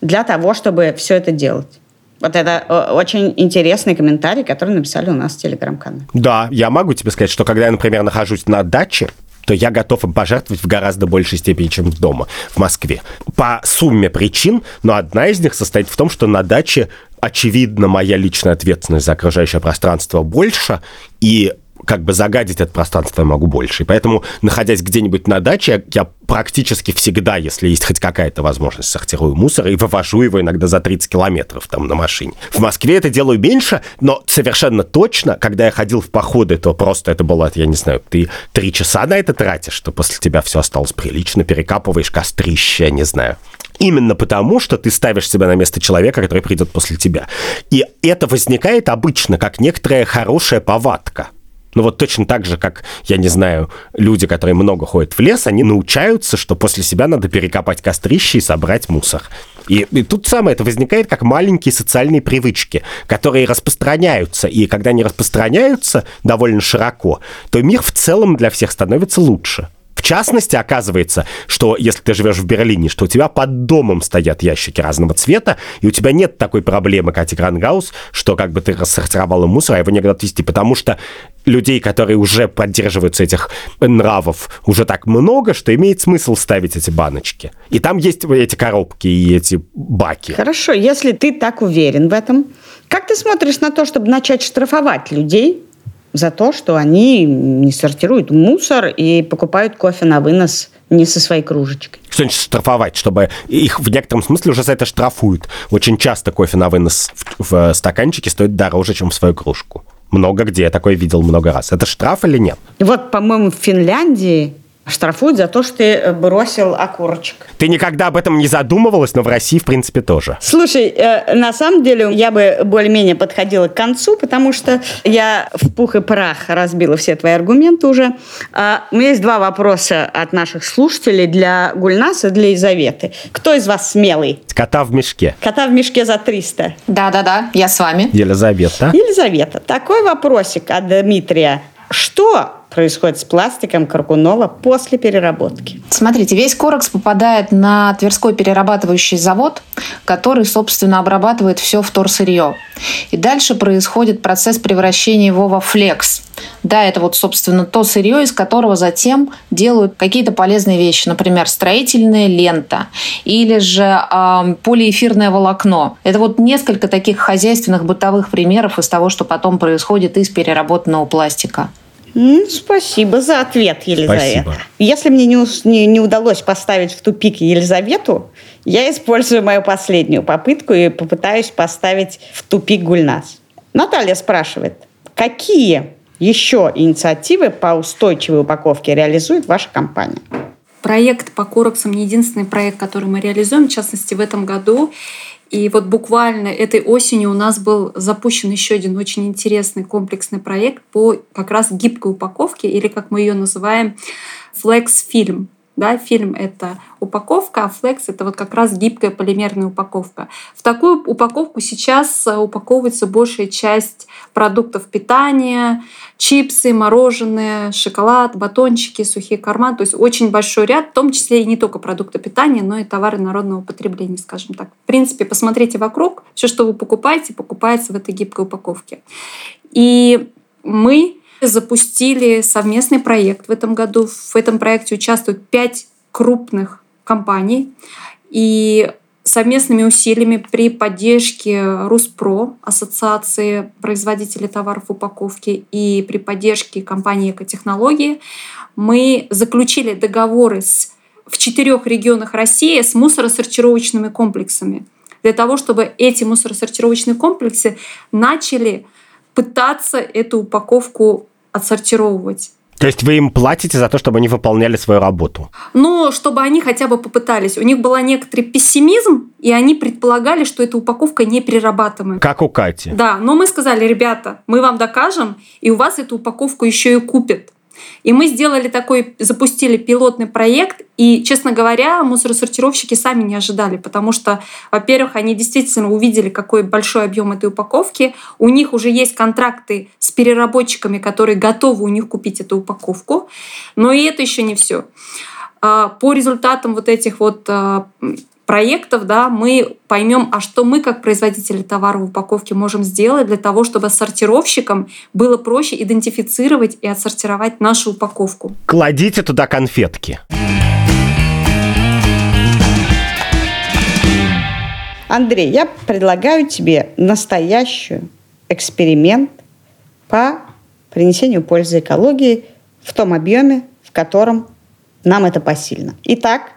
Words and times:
для 0.01 0.23
того, 0.23 0.53
чтобы 0.53 0.93
все 0.97 1.15
это 1.15 1.31
делать? 1.31 1.79
Вот 2.19 2.35
это 2.35 2.63
э, 2.69 2.91
очень 2.91 3.33
интересный 3.35 3.95
комментарий, 3.95 4.43
который 4.43 4.75
написали 4.75 5.09
у 5.09 5.13
нас 5.13 5.33
в 5.33 5.39
телеграм-канале. 5.39 6.05
Да, 6.13 6.47
я 6.51 6.69
могу 6.69 6.93
тебе 6.93 7.11
сказать, 7.11 7.31
что 7.31 7.43
когда 7.43 7.65
я, 7.65 7.71
например, 7.71 8.03
нахожусь 8.03 8.47
на 8.47 8.63
даче, 8.63 9.09
то 9.45 9.53
я 9.53 9.71
готов 9.71 10.05
им 10.05 10.13
пожертвовать 10.13 10.63
в 10.63 10.67
гораздо 10.67 11.05
большей 11.05 11.37
степени, 11.37 11.67
чем 11.67 11.89
дома, 11.89 12.27
в 12.51 12.57
Москве. 12.59 13.01
По 13.35 13.59
сумме 13.63 14.09
причин, 14.09 14.63
но 14.83 14.93
одна 14.93 15.27
из 15.27 15.39
них 15.41 15.53
состоит 15.53 15.89
в 15.89 15.97
том, 15.97 16.09
что 16.09 16.27
на 16.27 16.43
даче 16.43 16.87
очевидно, 17.23 17.87
моя 17.87 18.17
личная 18.17 18.51
ответственность 18.51 19.05
за 19.05 19.13
окружающее 19.13 19.61
пространство 19.61 20.23
больше, 20.23 20.81
и 21.21 21.53
как 21.85 22.03
бы 22.03 22.13
загадить 22.13 22.61
это 22.61 22.71
пространство 22.71 23.21
я 23.21 23.25
могу 23.25 23.47
больше. 23.47 23.83
И 23.83 23.85
поэтому, 23.85 24.23
находясь 24.41 24.81
где-нибудь 24.81 25.27
на 25.27 25.39
даче, 25.39 25.83
я 25.93 26.05
практически 26.27 26.91
всегда, 26.91 27.37
если 27.37 27.67
есть 27.67 27.85
хоть 27.85 27.99
какая-то 27.99 28.41
возможность, 28.41 28.89
сортирую 28.89 29.35
мусор 29.35 29.67
и 29.67 29.75
вывожу 29.75 30.21
его 30.21 30.41
иногда 30.41 30.67
за 30.67 30.79
30 30.79 31.09
километров 31.09 31.67
там 31.67 31.87
на 31.87 31.95
машине. 31.95 32.33
В 32.51 32.59
Москве 32.59 32.97
это 32.97 33.09
делаю 33.09 33.39
меньше, 33.39 33.81
но 33.99 34.23
совершенно 34.27 34.83
точно, 34.83 35.35
когда 35.35 35.65
я 35.65 35.71
ходил 35.71 36.01
в 36.01 36.09
походы, 36.09 36.57
то 36.57 36.73
просто 36.73 37.11
это 37.11 37.23
было, 37.23 37.51
я 37.55 37.65
не 37.65 37.75
знаю, 37.75 38.01
ты 38.09 38.29
три 38.51 38.71
часа 38.71 39.05
на 39.05 39.17
это 39.17 39.33
тратишь, 39.33 39.73
что 39.73 39.91
после 39.91 40.17
тебя 40.19 40.41
все 40.41 40.59
осталось 40.59 40.93
прилично, 40.93 41.43
перекапываешь 41.43 42.11
кострище, 42.11 42.89
не 42.91 43.03
знаю. 43.03 43.37
Именно 43.79 44.15
потому, 44.15 44.59
что 44.59 44.77
ты 44.77 44.91
ставишь 44.91 45.29
себя 45.29 45.47
на 45.47 45.55
место 45.55 45.79
человека, 45.79 46.21
который 46.21 46.41
придет 46.41 46.71
после 46.71 46.95
тебя. 46.95 47.27
И 47.69 47.83
это 48.01 48.27
возникает 48.27 48.87
обычно 48.89 49.37
как 49.37 49.59
некоторая 49.59 50.05
хорошая 50.05 50.61
повадка. 50.61 51.29
Ну 51.75 51.83
вот 51.83 51.97
точно 51.97 52.25
так 52.25 52.45
же, 52.45 52.57
как, 52.57 52.83
я 53.05 53.17
не 53.17 53.27
знаю, 53.27 53.69
люди, 53.93 54.27
которые 54.27 54.55
много 54.55 54.85
ходят 54.85 55.13
в 55.13 55.19
лес, 55.19 55.47
они 55.47 55.63
научаются, 55.63 56.37
что 56.37 56.55
после 56.55 56.83
себя 56.83 57.07
надо 57.07 57.29
перекопать 57.29 57.81
кострище 57.81 58.37
и 58.37 58.41
собрать 58.41 58.89
мусор. 58.89 59.23
И, 59.67 59.87
и 59.91 60.03
тут 60.03 60.27
самое 60.27 60.55
это 60.55 60.63
возникает 60.63 61.07
как 61.07 61.21
маленькие 61.21 61.71
социальные 61.71 62.21
привычки, 62.21 62.83
которые 63.07 63.45
распространяются. 63.45 64.47
И 64.47 64.65
когда 64.67 64.89
они 64.91 65.03
распространяются 65.03 66.05
довольно 66.23 66.61
широко, 66.61 67.21
то 67.49 67.61
мир 67.61 67.81
в 67.81 67.91
целом 67.91 68.35
для 68.35 68.49
всех 68.49 68.71
становится 68.71 69.21
лучше. 69.21 69.69
Частности, 70.03 70.57
оказывается, 70.57 71.25
что 71.47 71.77
если 71.79 72.01
ты 72.01 72.13
живешь 72.13 72.37
в 72.37 72.45
Берлине, 72.45 72.89
что 72.89 73.05
у 73.05 73.07
тебя 73.07 73.29
под 73.29 73.65
домом 73.65 74.01
стоят 74.01 74.43
ящики 74.43 74.81
разного 74.81 75.13
цвета, 75.13 75.57
и 75.79 75.87
у 75.87 75.91
тебя 75.91 76.11
нет 76.11 76.37
такой 76.37 76.61
проблемы, 76.61 77.13
Кати 77.13 77.37
Грангаус, 77.37 77.93
что 78.11 78.35
как 78.35 78.51
бы 78.51 78.59
ты 78.59 78.73
рассортировала 78.73 79.47
мусор, 79.47 79.77
а 79.77 79.79
его 79.79 79.91
негде 79.91 80.09
отвезти, 80.09 80.43
потому 80.43 80.75
что 80.75 80.99
людей, 81.45 81.79
которые 81.79 82.17
уже 82.17 82.49
поддерживаются 82.49 83.23
этих 83.23 83.49
нравов, 83.79 84.61
уже 84.65 84.83
так 84.83 85.07
много, 85.07 85.53
что 85.53 85.73
имеет 85.73 86.01
смысл 86.01 86.35
ставить 86.35 86.75
эти 86.75 86.89
баночки. 86.89 87.53
И 87.69 87.79
там 87.79 87.97
есть 87.97 88.25
эти 88.25 88.55
коробки 88.55 89.07
и 89.07 89.33
эти 89.33 89.61
баки. 89.73 90.33
Хорошо, 90.33 90.73
если 90.73 91.13
ты 91.13 91.31
так 91.31 91.61
уверен 91.61 92.09
в 92.09 92.13
этом, 92.13 92.47
как 92.89 93.07
ты 93.07 93.15
смотришь 93.15 93.61
на 93.61 93.71
то, 93.71 93.85
чтобы 93.85 94.07
начать 94.07 94.41
штрафовать 94.41 95.11
людей 95.11 95.63
за 96.13 96.31
то, 96.31 96.53
что 96.53 96.75
они 96.75 97.25
не 97.25 97.71
сортируют 97.71 98.31
мусор 98.31 98.87
и 98.87 99.23
покупают 99.23 99.75
кофе 99.75 100.05
на 100.05 100.21
вынос 100.21 100.69
не 100.89 101.05
со 101.05 101.19
своей 101.19 101.41
кружечкой. 101.41 102.01
Что 102.09 102.23
значит 102.23 102.41
штрафовать? 102.41 102.95
Чтобы 102.95 103.29
их 103.47 103.79
в 103.79 103.89
некотором 103.89 104.23
смысле 104.23 104.51
уже 104.51 104.63
за 104.63 104.73
это 104.73 104.85
штрафуют. 104.85 105.47
Очень 105.71 105.97
часто 105.97 106.31
кофе 106.31 106.57
на 106.57 106.69
вынос 106.69 107.11
в, 107.39 107.51
в 107.51 107.73
стаканчике 107.73 108.29
стоит 108.29 108.55
дороже, 108.55 108.93
чем 108.93 109.09
в 109.09 109.13
свою 109.13 109.33
кружку. 109.33 109.83
Много 110.11 110.43
где, 110.43 110.63
я 110.63 110.69
такое 110.69 110.93
видел 110.93 111.23
много 111.23 111.51
раз. 111.51 111.71
Это 111.71 111.87
штраф 111.87 112.23
или 112.23 112.37
нет? 112.37 112.59
Вот, 112.79 113.09
по-моему, 113.09 113.49
в 113.49 113.55
Финляндии 113.55 114.53
штрафуют 114.85 115.37
за 115.37 115.47
то, 115.47 115.63
что 115.63 115.77
ты 115.77 115.83
э, 115.93 116.13
бросил 116.13 116.75
окурочек. 116.75 117.47
Ты 117.57 117.67
никогда 117.67 118.07
об 118.07 118.17
этом 118.17 118.37
не 118.37 118.47
задумывалась, 118.47 119.15
но 119.15 119.21
в 119.21 119.27
России, 119.27 119.57
в 119.57 119.63
принципе, 119.63 120.01
тоже. 120.01 120.37
Слушай, 120.41 120.87
э, 120.87 121.33
на 121.35 121.53
самом 121.53 121.83
деле 121.83 122.11
я 122.13 122.31
бы 122.31 122.59
более-менее 122.65 123.15
подходила 123.15 123.67
к 123.67 123.73
концу, 123.73 124.17
потому 124.17 124.51
что 124.51 124.81
я 125.03 125.49
в 125.53 125.71
пух 125.71 125.95
и 125.95 126.01
прах 126.01 126.49
разбила 126.49 126.97
все 126.97 127.15
твои 127.15 127.33
аргументы 127.33 127.87
уже. 127.87 128.13
А, 128.51 128.83
у 128.91 128.97
меня 128.97 129.09
есть 129.09 129.21
два 129.21 129.39
вопроса 129.39 130.09
от 130.13 130.33
наших 130.33 130.65
слушателей 130.65 131.27
для 131.27 131.71
Гульнаса 131.75 132.27
и 132.27 132.31
для 132.31 132.49
Елизаветы. 132.49 133.13
Кто 133.31 133.53
из 133.53 133.67
вас 133.67 133.91
смелый? 133.91 134.41
Кота 134.53 134.83
в 134.83 134.91
мешке. 134.91 135.35
Кота 135.39 135.67
в 135.67 135.71
мешке 135.71 136.05
за 136.05 136.17
300. 136.17 136.75
Да-да-да, 136.87 137.49
я 137.53 137.67
с 137.67 137.79
вами. 137.79 138.09
Елизавета. 138.11 138.91
Елизавета, 138.93 139.59
такой 139.59 140.03
вопросик 140.03 140.69
от 140.69 140.87
Дмитрия. 140.87 141.61
Что 141.89 142.62
происходит 142.73 143.19
с 143.19 143.23
пластиком 143.23 143.85
Каркунова 143.85 144.47
после 144.47 144.97
переработки? 144.97 145.81
Смотрите, 145.89 146.35
весь 146.35 146.55
корекс 146.55 146.89
попадает 146.89 147.51
на 147.51 147.93
Тверской 147.95 148.33
перерабатывающий 148.33 149.17
завод, 149.17 149.61
который, 150.05 150.45
собственно, 150.45 150.99
обрабатывает 150.99 151.59
все 151.59 151.81
вторсырье. 151.81 152.55
И 153.11 153.17
дальше 153.17 153.55
происходит 153.55 154.21
процесс 154.21 154.57
превращения 154.57 155.27
его 155.27 155.47
во 155.47 155.59
флекс. 155.59 156.23
Да, 156.63 156.83
это 156.83 156.99
вот, 156.99 157.15
собственно, 157.15 157.65
то 157.65 157.83
сырье, 157.83 158.23
из 158.23 158.31
которого 158.31 158.75
затем 158.75 159.31
делают 159.51 159.95
какие-то 159.97 160.31
полезные 160.31 160.77
вещи, 160.77 161.07
например, 161.07 161.47
строительная 161.47 162.27
лента 162.27 162.87
или 163.25 163.59
же 163.59 163.83
э, 163.83 164.55
полиэфирное 164.63 165.29
волокно. 165.29 165.97
Это 166.03 166.19
вот 166.19 166.39
несколько 166.39 166.87
таких 166.87 167.19
хозяйственных 167.19 167.85
бытовых 167.85 168.29
примеров 168.29 168.79
из 168.79 168.87
того, 168.87 169.09
что 169.09 169.25
потом 169.25 169.59
происходит 169.59 170.17
из 170.17 170.29
переработанного 170.29 171.05
пластика. 171.05 171.69
Спасибо 172.49 173.21
за 173.21 173.41
ответ, 173.41 173.83
Елизавета. 173.83 174.41
Спасибо. 174.41 174.55
Если 174.77 175.09
мне 175.09 175.25
не, 175.25 175.35
не, 175.67 175.85
не 175.87 175.99
удалось 175.99 176.41
поставить 176.41 176.93
в 176.93 177.01
тупик 177.01 177.41
Елизавету, 177.41 178.29
я 178.65 178.89
использую 178.89 179.43
мою 179.43 179.61
последнюю 179.61 180.21
попытку 180.21 180.73
и 180.73 180.89
попытаюсь 180.89 181.49
поставить 181.49 182.19
в 182.33 182.43
тупик 182.43 182.83
Гульнас. 182.83 183.39
Наталья 183.73 184.13
спрашивает, 184.13 184.75
какие 185.15 185.93
еще 186.19 186.71
инициативы 186.75 187.49
по 187.49 187.73
устойчивой 187.73 188.41
упаковке 188.41 188.93
реализует 188.93 189.47
ваша 189.47 189.69
компания? 189.73 190.21
Проект 190.83 191.31
по 191.31 191.45
Короксам 191.45 191.93
не 191.93 192.03
единственный 192.03 192.45
проект, 192.45 192.77
который 192.77 193.05
мы 193.05 193.21
реализуем, 193.21 193.67
в 193.67 193.71
частности, 193.71 194.13
в 194.13 194.19
этом 194.19 194.45
году. 194.45 194.91
И 195.49 195.69
вот 195.69 195.85
буквально 195.85 196.47
этой 196.47 196.81
осенью 196.81 197.31
у 197.31 197.33
нас 197.33 197.59
был 197.59 197.91
запущен 197.95 198.49
еще 198.51 198.75
один 198.75 198.97
очень 198.97 199.27
интересный 199.27 199.83
комплексный 199.83 200.39
проект 200.39 200.83
по 200.91 201.15
как 201.33 201.51
раз 201.51 201.71
гибкой 201.71 202.13
упаковке, 202.13 202.69
или 202.69 202.87
как 202.87 203.11
мы 203.11 203.21
ее 203.21 203.33
называем, 203.33 203.95
Film. 205.11 205.47
Да, 205.75 205.97
фильм— 205.97 206.35
это 206.37 206.77
упаковка, 206.99 207.63
а 207.63 207.69
флекс— 207.69 208.03
это 208.07 208.25
вот 208.25 208.35
как 208.35 208.53
раз 208.53 208.77
гибкая 208.77 209.09
полимерная 209.09 209.67
упаковка. 209.67 210.29
В 210.55 210.61
такую 210.61 211.03
упаковку 211.03 211.61
сейчас 211.61 212.27
э, 212.27 212.37
упаковывается 212.37 213.07
большая 213.07 213.47
часть 213.47 214.07
продуктов 214.33 214.85
питания, 214.85 215.83
чипсы, 216.17 216.73
мороженое, 216.73 217.71
шоколад, 217.71 218.35
батончики, 218.35 219.01
сухие 219.01 219.39
корма. 219.39 219.75
То 219.75 219.81
есть 219.81 219.95
очень 219.97 220.29
большой 220.29 220.67
ряд, 220.67 220.91
в 220.91 220.93
том 220.93 221.11
числе 221.11 221.41
и 221.41 221.45
не 221.45 221.57
только 221.57 221.79
продукты 221.79 222.19
питания, 222.19 222.61
но 222.61 222.77
и 222.77 222.83
товары 222.83 223.17
народного 223.17 223.61
потребления, 223.61 224.17
скажем 224.17 224.53
так. 224.53 224.69
В 224.83 224.85
принципе, 224.85 225.25
посмотрите 225.25 225.79
вокруг, 225.79 226.23
все, 226.35 226.47
что 226.47 226.67
вы 226.67 226.75
покупаете, 226.75 227.33
покупается 227.33 227.93
в 227.93 227.95
этой 227.95 228.13
гибкой 228.13 228.45
упаковке. 228.45 229.01
И 229.71 230.29
мы 230.63 231.17
запустили 231.47 232.41
совместный 232.41 232.99
проект 232.99 233.47
в 233.47 233.51
этом 233.51 233.75
году. 233.75 234.07
В 234.07 234.35
этом 234.35 234.59
проекте 234.59 234.95
участвуют 234.95 235.47
пять 235.47 235.87
крупных 236.11 236.83
компаний. 237.03 237.73
И 238.29 238.91
совместными 239.23 239.83
усилиями 239.83 240.45
при 240.51 240.69
поддержке 240.69 241.85
Руспро, 241.87 242.55
Ассоциации 242.61 243.71
производителей 243.81 244.47
товаров 244.47 244.85
упаковки, 244.89 245.65
и 245.71 246.05
при 246.07 246.17
поддержке 246.17 246.81
компании 246.81 247.31
«Экотехнологии» 247.31 248.19
мы 248.75 249.27
заключили 249.29 249.93
договоры 249.93 250.61
с, 250.61 250.93
в 251.25 251.37
четырех 251.37 251.87
регионах 251.87 252.33
России 252.33 252.81
с 252.81 252.95
мусоросортировочными 252.95 254.09
комплексами 254.09 254.85
для 255.23 255.31
того, 255.31 255.55
чтобы 255.57 255.93
эти 255.97 256.23
мусоросортировочные 256.25 257.15
комплексы 257.15 257.77
начали 258.11 258.85
пытаться 259.33 259.97
эту 259.97 260.39
упаковку 260.39 261.27
отсортировывать. 261.53 262.51
То 262.77 262.87
есть 262.87 263.03
вы 263.03 263.15
им 263.15 263.29
платите 263.29 263.77
за 263.77 263.87
то, 263.87 263.97
чтобы 263.97 264.17
они 264.17 264.27
выполняли 264.27 264.75
свою 264.75 264.99
работу? 264.99 265.49
Ну, 265.73 266.11
чтобы 266.11 266.41
они 266.41 266.59
хотя 266.59 266.87
бы 266.87 266.97
попытались. 266.97 267.57
У 267.57 267.61
них 267.61 267.79
был 267.79 267.95
некоторый 267.97 268.41
пессимизм, 268.41 269.31
и 269.39 269.53
они 269.53 269.75
предполагали, 269.75 270.43
что 270.43 270.63
эта 270.63 270.77
упаковка 270.77 271.23
не 271.23 271.39
перерабатываемая. 271.39 272.19
Как 272.19 272.41
у 272.41 272.49
Кати. 272.49 272.91
Да, 272.91 273.17
но 273.17 273.35
мы 273.35 273.47
сказали, 273.47 273.85
ребята, 273.85 274.41
мы 274.47 274.59
вам 274.59 274.77
докажем, 274.77 275.35
и 275.61 275.69
у 275.71 275.75
вас 275.75 275.99
эту 275.99 276.15
упаковку 276.15 276.65
еще 276.65 276.93
и 276.93 276.99
купят. 276.99 277.53
И 278.03 278.13
мы 278.13 278.27
сделали 278.27 278.67
такой, 278.67 279.15
запустили 279.19 279.77
пилотный 279.77 280.27
проект, 280.27 280.85
и, 280.97 281.23
честно 281.23 281.51
говоря, 281.51 282.03
мусоросортировщики 282.03 282.93
сами 282.93 283.23
не 283.23 283.35
ожидали, 283.35 283.77
потому 283.77 284.11
что, 284.11 284.43
во-первых, 284.71 285.15
они 285.15 285.33
действительно 285.35 285.91
увидели, 285.91 286.29
какой 286.29 286.63
большой 286.63 287.05
объем 287.05 287.31
этой 287.31 287.47
упаковки, 287.47 288.15
у 288.37 288.49
них 288.49 288.73
уже 288.73 288.89
есть 288.89 289.15
контракты 289.15 289.89
с 289.99 290.11
переработчиками, 290.11 290.99
которые 290.99 291.35
готовы 291.35 291.83
у 291.83 291.87
них 291.87 292.07
купить 292.07 292.41
эту 292.41 292.57
упаковку, 292.57 293.29
но 293.75 293.91
и 293.91 294.03
это 294.03 294.21
еще 294.21 294.43
не 294.43 294.55
все. 294.55 294.85
А, 295.61 295.89
по 295.89 296.13
результатам 296.13 296.75
вот 296.75 296.89
этих 296.89 297.19
вот 297.19 297.45
а, 297.49 297.87
проектов, 298.53 299.07
да, 299.07 299.29
мы 299.29 299.77
поймем, 299.87 300.29
а 300.31 300.39
что 300.39 300.63
мы 300.63 300.79
как 300.79 301.01
производители 301.01 301.63
товара 301.63 301.97
в 301.97 302.03
упаковке 302.03 302.53
можем 302.53 302.83
сделать 302.83 303.25
для 303.25 303.37
того, 303.37 303.63
чтобы 303.63 303.89
сортировщикам 303.89 304.89
было 305.11 305.37
проще 305.37 305.81
идентифицировать 305.81 306.77
и 306.79 306.87
отсортировать 306.87 307.59
нашу 307.59 307.93
упаковку. 307.93 308.55
Кладите 308.67 309.23
туда 309.23 309.47
конфетки. 309.47 310.19
Андрей, 315.07 315.49
я 315.49 315.67
предлагаю 315.87 316.47
тебе 316.47 316.91
настоящий 316.95 318.01
эксперимент 318.49 319.31
по 320.07 320.41
принесению 320.91 321.41
пользы 321.41 321.79
экологии 321.79 322.45
в 322.83 322.93
том 322.93 323.13
объеме, 323.13 323.63
в 323.81 323.91
котором 323.91 324.45
нам 325.03 325.25
это 325.25 325.41
посильно. 325.41 325.95
Итак, 326.03 326.51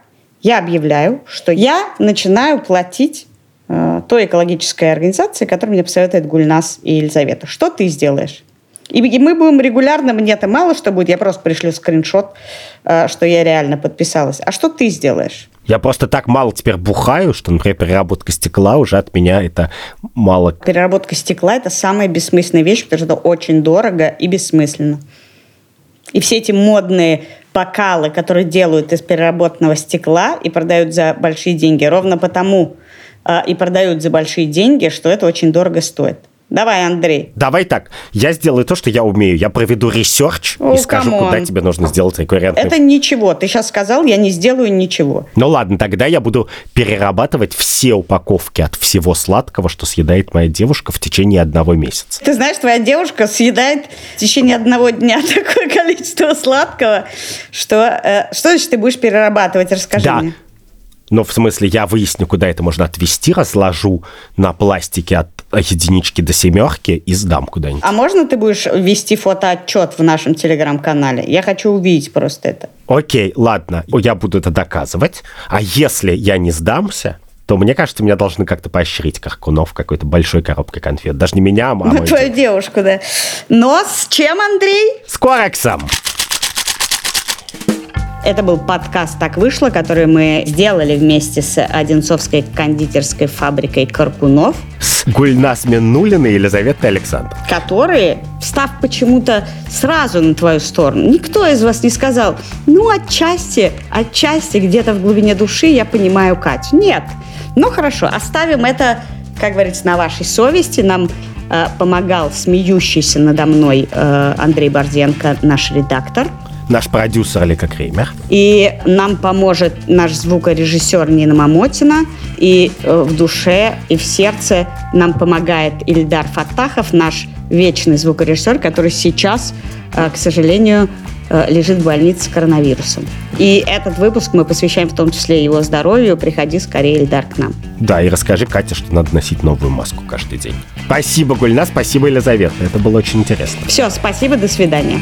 я 0.46 0.58
объявляю, 0.60 1.22
что 1.26 1.50
я 1.50 1.88
начинаю 1.98 2.60
платить 2.60 3.26
э, 3.68 4.02
той 4.08 4.26
экологической 4.26 4.92
организации, 4.92 5.44
которая 5.44 5.74
мне 5.74 5.82
посоветует 5.82 6.26
Гульнас 6.26 6.78
и 6.84 6.94
Елизавета. 6.94 7.48
Что 7.48 7.68
ты 7.68 7.88
сделаешь? 7.88 8.44
И, 8.88 9.00
и 9.00 9.18
мы 9.18 9.34
будем 9.34 9.60
регулярно, 9.60 10.12
мне 10.12 10.34
это 10.34 10.46
мало 10.46 10.76
что 10.76 10.92
будет, 10.92 11.08
я 11.08 11.18
просто 11.18 11.42
пришлю 11.42 11.72
скриншот, 11.72 12.34
э, 12.84 13.08
что 13.08 13.26
я 13.26 13.42
реально 13.42 13.76
подписалась. 13.76 14.40
А 14.40 14.52
что 14.52 14.68
ты 14.68 14.88
сделаешь? 14.88 15.50
Я 15.64 15.80
просто 15.80 16.06
так 16.06 16.28
мало 16.28 16.52
теперь 16.52 16.76
бухаю, 16.76 17.34
что, 17.34 17.50
например, 17.50 17.76
переработка 17.76 18.30
стекла 18.30 18.76
уже 18.76 18.98
от 18.98 19.12
меня 19.12 19.42
это 19.42 19.72
мало. 20.14 20.52
Переработка 20.52 21.16
стекла– 21.16 21.56
это 21.56 21.70
самая 21.70 22.06
бессмысленная 22.06 22.62
вещь, 22.62 22.84
потому 22.84 22.98
что 22.98 23.14
это 23.14 23.14
очень 23.14 23.64
дорого 23.64 24.06
и 24.06 24.28
бессмысленно. 24.28 25.00
И 26.12 26.20
все 26.20 26.36
эти 26.36 26.52
модные 26.52 27.24
бокалы, 27.56 28.10
которые 28.10 28.44
делают 28.44 28.92
из 28.92 29.00
переработанного 29.00 29.76
стекла 29.76 30.38
и 30.44 30.50
продают 30.50 30.92
за 30.92 31.16
большие 31.18 31.56
деньги, 31.56 31.86
ровно 31.86 32.18
потому 32.18 32.76
э, 33.24 33.38
и 33.46 33.54
продают 33.54 34.02
за 34.02 34.10
большие 34.10 34.46
деньги, 34.46 34.90
что 34.90 35.08
это 35.08 35.24
очень 35.26 35.52
дорого 35.52 35.80
стоит. 35.80 36.18
Давай, 36.48 36.86
Андрей. 36.86 37.32
Давай 37.34 37.64
так. 37.64 37.90
Я 38.12 38.32
сделаю 38.32 38.64
то, 38.64 38.76
что 38.76 38.88
я 38.88 39.02
умею. 39.02 39.36
Я 39.36 39.50
проведу 39.50 39.90
research 39.90 40.58
и 40.74 40.76
скажу, 40.78 41.10
come 41.10 41.19
on. 41.19 41.26
куда 41.26 41.44
тебе 41.44 41.60
нужно 41.60 41.88
сделать 41.88 42.18
рекуррентный. 42.20 42.62
Это 42.62 42.78
ничего. 42.78 43.34
Ты 43.34 43.48
сейчас 43.48 43.66
сказал, 43.68 44.04
я 44.04 44.16
не 44.16 44.30
сделаю 44.30 44.72
ничего. 44.72 45.26
Ну 45.34 45.48
ладно, 45.48 45.76
тогда 45.76 46.06
я 46.06 46.20
буду 46.20 46.48
перерабатывать 46.72 47.52
все 47.52 47.94
упаковки 47.94 48.60
от 48.62 48.76
всего 48.76 49.14
сладкого, 49.14 49.68
что 49.68 49.86
съедает 49.86 50.34
моя 50.34 50.46
девушка 50.48 50.92
в 50.92 51.00
течение 51.00 51.42
одного 51.42 51.74
месяца. 51.74 52.20
Ты 52.22 52.32
знаешь, 52.32 52.56
твоя 52.58 52.78
девушка 52.78 53.26
съедает 53.26 53.86
в 54.14 54.20
течение 54.20 54.54
одного 54.54 54.90
дня 54.90 55.20
такое 55.34 55.68
количество 55.68 56.32
сладкого, 56.34 57.06
что... 57.50 58.00
Э, 58.04 58.32
что 58.32 58.50
значит 58.50 58.70
ты 58.70 58.78
будешь 58.78 58.98
перерабатывать? 59.00 59.72
Расскажи 59.72 60.04
Да. 60.04 60.20
мне. 60.20 60.34
Но 61.10 61.24
в 61.24 61.32
смысле, 61.32 61.68
я 61.68 61.86
выясню, 61.86 62.26
куда 62.26 62.48
это 62.48 62.62
можно 62.62 62.84
отвезти, 62.84 63.32
разложу 63.32 64.02
на 64.36 64.52
пластике 64.52 65.18
от 65.18 65.28
единички 65.52 66.20
до 66.20 66.32
семерки 66.32 66.90
и 66.90 67.14
сдам 67.14 67.46
куда-нибудь. 67.46 67.82
А 67.84 67.92
можно 67.92 68.26
ты 68.26 68.36
будешь 68.36 68.66
вести 68.66 69.16
фотоотчет 69.16 69.98
в 69.98 70.02
нашем 70.02 70.34
телеграм-канале? 70.34 71.24
Я 71.26 71.42
хочу 71.42 71.70
увидеть 71.70 72.12
просто 72.12 72.48
это. 72.48 72.68
Окей, 72.88 73.32
ладно, 73.36 73.84
я 73.88 74.14
буду 74.14 74.38
это 74.38 74.50
доказывать. 74.50 75.22
А 75.48 75.60
если 75.60 76.12
я 76.12 76.38
не 76.38 76.50
сдамся, 76.50 77.18
то 77.46 77.56
мне 77.56 77.74
кажется, 77.74 78.02
меня 78.02 78.16
должны 78.16 78.44
как-то 78.44 78.68
поощрить 78.68 79.20
Каркунов 79.20 79.72
какой-то 79.72 80.04
большой 80.04 80.42
коробкой 80.42 80.82
конфет. 80.82 81.16
Даже 81.16 81.36
не 81.36 81.40
меня, 81.40 81.70
а 81.70 81.74
мою. 81.74 82.04
Твою 82.06 82.32
девушку, 82.32 82.82
да. 82.82 83.00
Но 83.48 83.82
с 83.84 84.08
чем, 84.08 84.40
Андрей? 84.40 85.02
С 85.06 85.16
Корексом! 85.16 85.86
Это 88.26 88.42
был 88.42 88.58
подкаст 88.58 89.20
«Так 89.20 89.36
вышло», 89.36 89.70
который 89.70 90.06
мы 90.06 90.42
сделали 90.48 90.96
вместе 90.96 91.42
с 91.42 91.64
Одинцовской 91.64 92.42
кондитерской 92.42 93.28
фабрикой 93.28 93.86
«Каркунов», 93.86 94.56
С 94.80 95.06
Гульнас 95.06 95.64
Минулиной 95.64 96.32
и 96.32 96.34
Елизаветой 96.34 96.90
Александр. 96.90 97.36
которые, 97.48 98.18
встав 98.40 98.72
почему-то 98.80 99.46
сразу 99.70 100.20
на 100.20 100.34
твою 100.34 100.58
сторону, 100.58 101.08
никто 101.08 101.46
из 101.46 101.62
вас 101.62 101.84
не 101.84 101.88
сказал, 101.88 102.34
ну, 102.66 102.88
отчасти, 102.90 103.70
отчасти 103.92 104.56
где-то 104.56 104.94
в 104.94 105.02
глубине 105.02 105.36
души 105.36 105.68
я 105.68 105.84
понимаю 105.84 106.34
Катю. 106.34 106.78
Нет. 106.78 107.04
Ну, 107.54 107.70
хорошо, 107.70 108.10
оставим 108.12 108.64
это, 108.64 109.02
как 109.40 109.52
говорится, 109.52 109.86
на 109.86 109.96
вашей 109.96 110.26
совести. 110.26 110.80
Нам 110.80 111.08
э, 111.48 111.66
помогал 111.78 112.32
смеющийся 112.32 113.20
надо 113.20 113.46
мной 113.46 113.88
э, 113.88 114.34
Андрей 114.36 114.68
Борзенко, 114.68 115.36
наш 115.42 115.70
редактор. 115.70 116.26
Наш 116.68 116.88
продюсер 116.88 117.46
Лика 117.46 117.68
Кремер. 117.68 118.12
И 118.28 118.72
нам 118.86 119.16
поможет 119.16 119.86
наш 119.86 120.12
звукорежиссер 120.12 121.08
Нина 121.10 121.34
Мамотина. 121.34 122.04
И 122.38 122.72
э, 122.82 123.02
в 123.02 123.16
душе, 123.16 123.76
и 123.88 123.96
в 123.96 124.02
сердце 124.02 124.66
нам 124.92 125.14
помогает 125.14 125.74
Ильдар 125.86 126.26
Фатахов, 126.26 126.92
наш 126.92 127.28
вечный 127.50 127.96
звукорежиссер, 127.96 128.58
который 128.58 128.90
сейчас, 128.90 129.54
э, 129.94 130.10
к 130.10 130.16
сожалению, 130.16 130.88
э, 131.30 131.46
лежит 131.48 131.78
в 131.78 131.84
больнице 131.84 132.24
с 132.24 132.28
коронавирусом. 132.28 133.06
И 133.38 133.62
этот 133.64 133.98
выпуск 133.98 134.32
мы 134.32 134.44
посвящаем 134.44 134.88
в 134.88 134.94
том 134.94 135.12
числе 135.12 135.44
его 135.44 135.62
здоровью. 135.62 136.16
Приходи 136.16 136.58
скорее, 136.58 136.96
Ильдар, 136.96 137.26
к 137.26 137.38
нам. 137.38 137.54
Да, 137.78 138.02
и 138.02 138.08
расскажи 138.08 138.44
Кате, 138.44 138.74
что 138.74 138.92
надо 138.92 139.14
носить 139.14 139.44
новую 139.44 139.70
маску 139.70 140.02
каждый 140.04 140.38
день. 140.38 140.54
Спасибо, 140.86 141.36
Гульна, 141.36 141.64
спасибо, 141.64 142.08
Елизавета. 142.08 142.54
Это 142.64 142.80
было 142.80 142.98
очень 142.98 143.20
интересно. 143.20 143.60
Все, 143.68 143.88
спасибо, 143.88 144.36
до 144.36 144.48
свидания. 144.48 145.00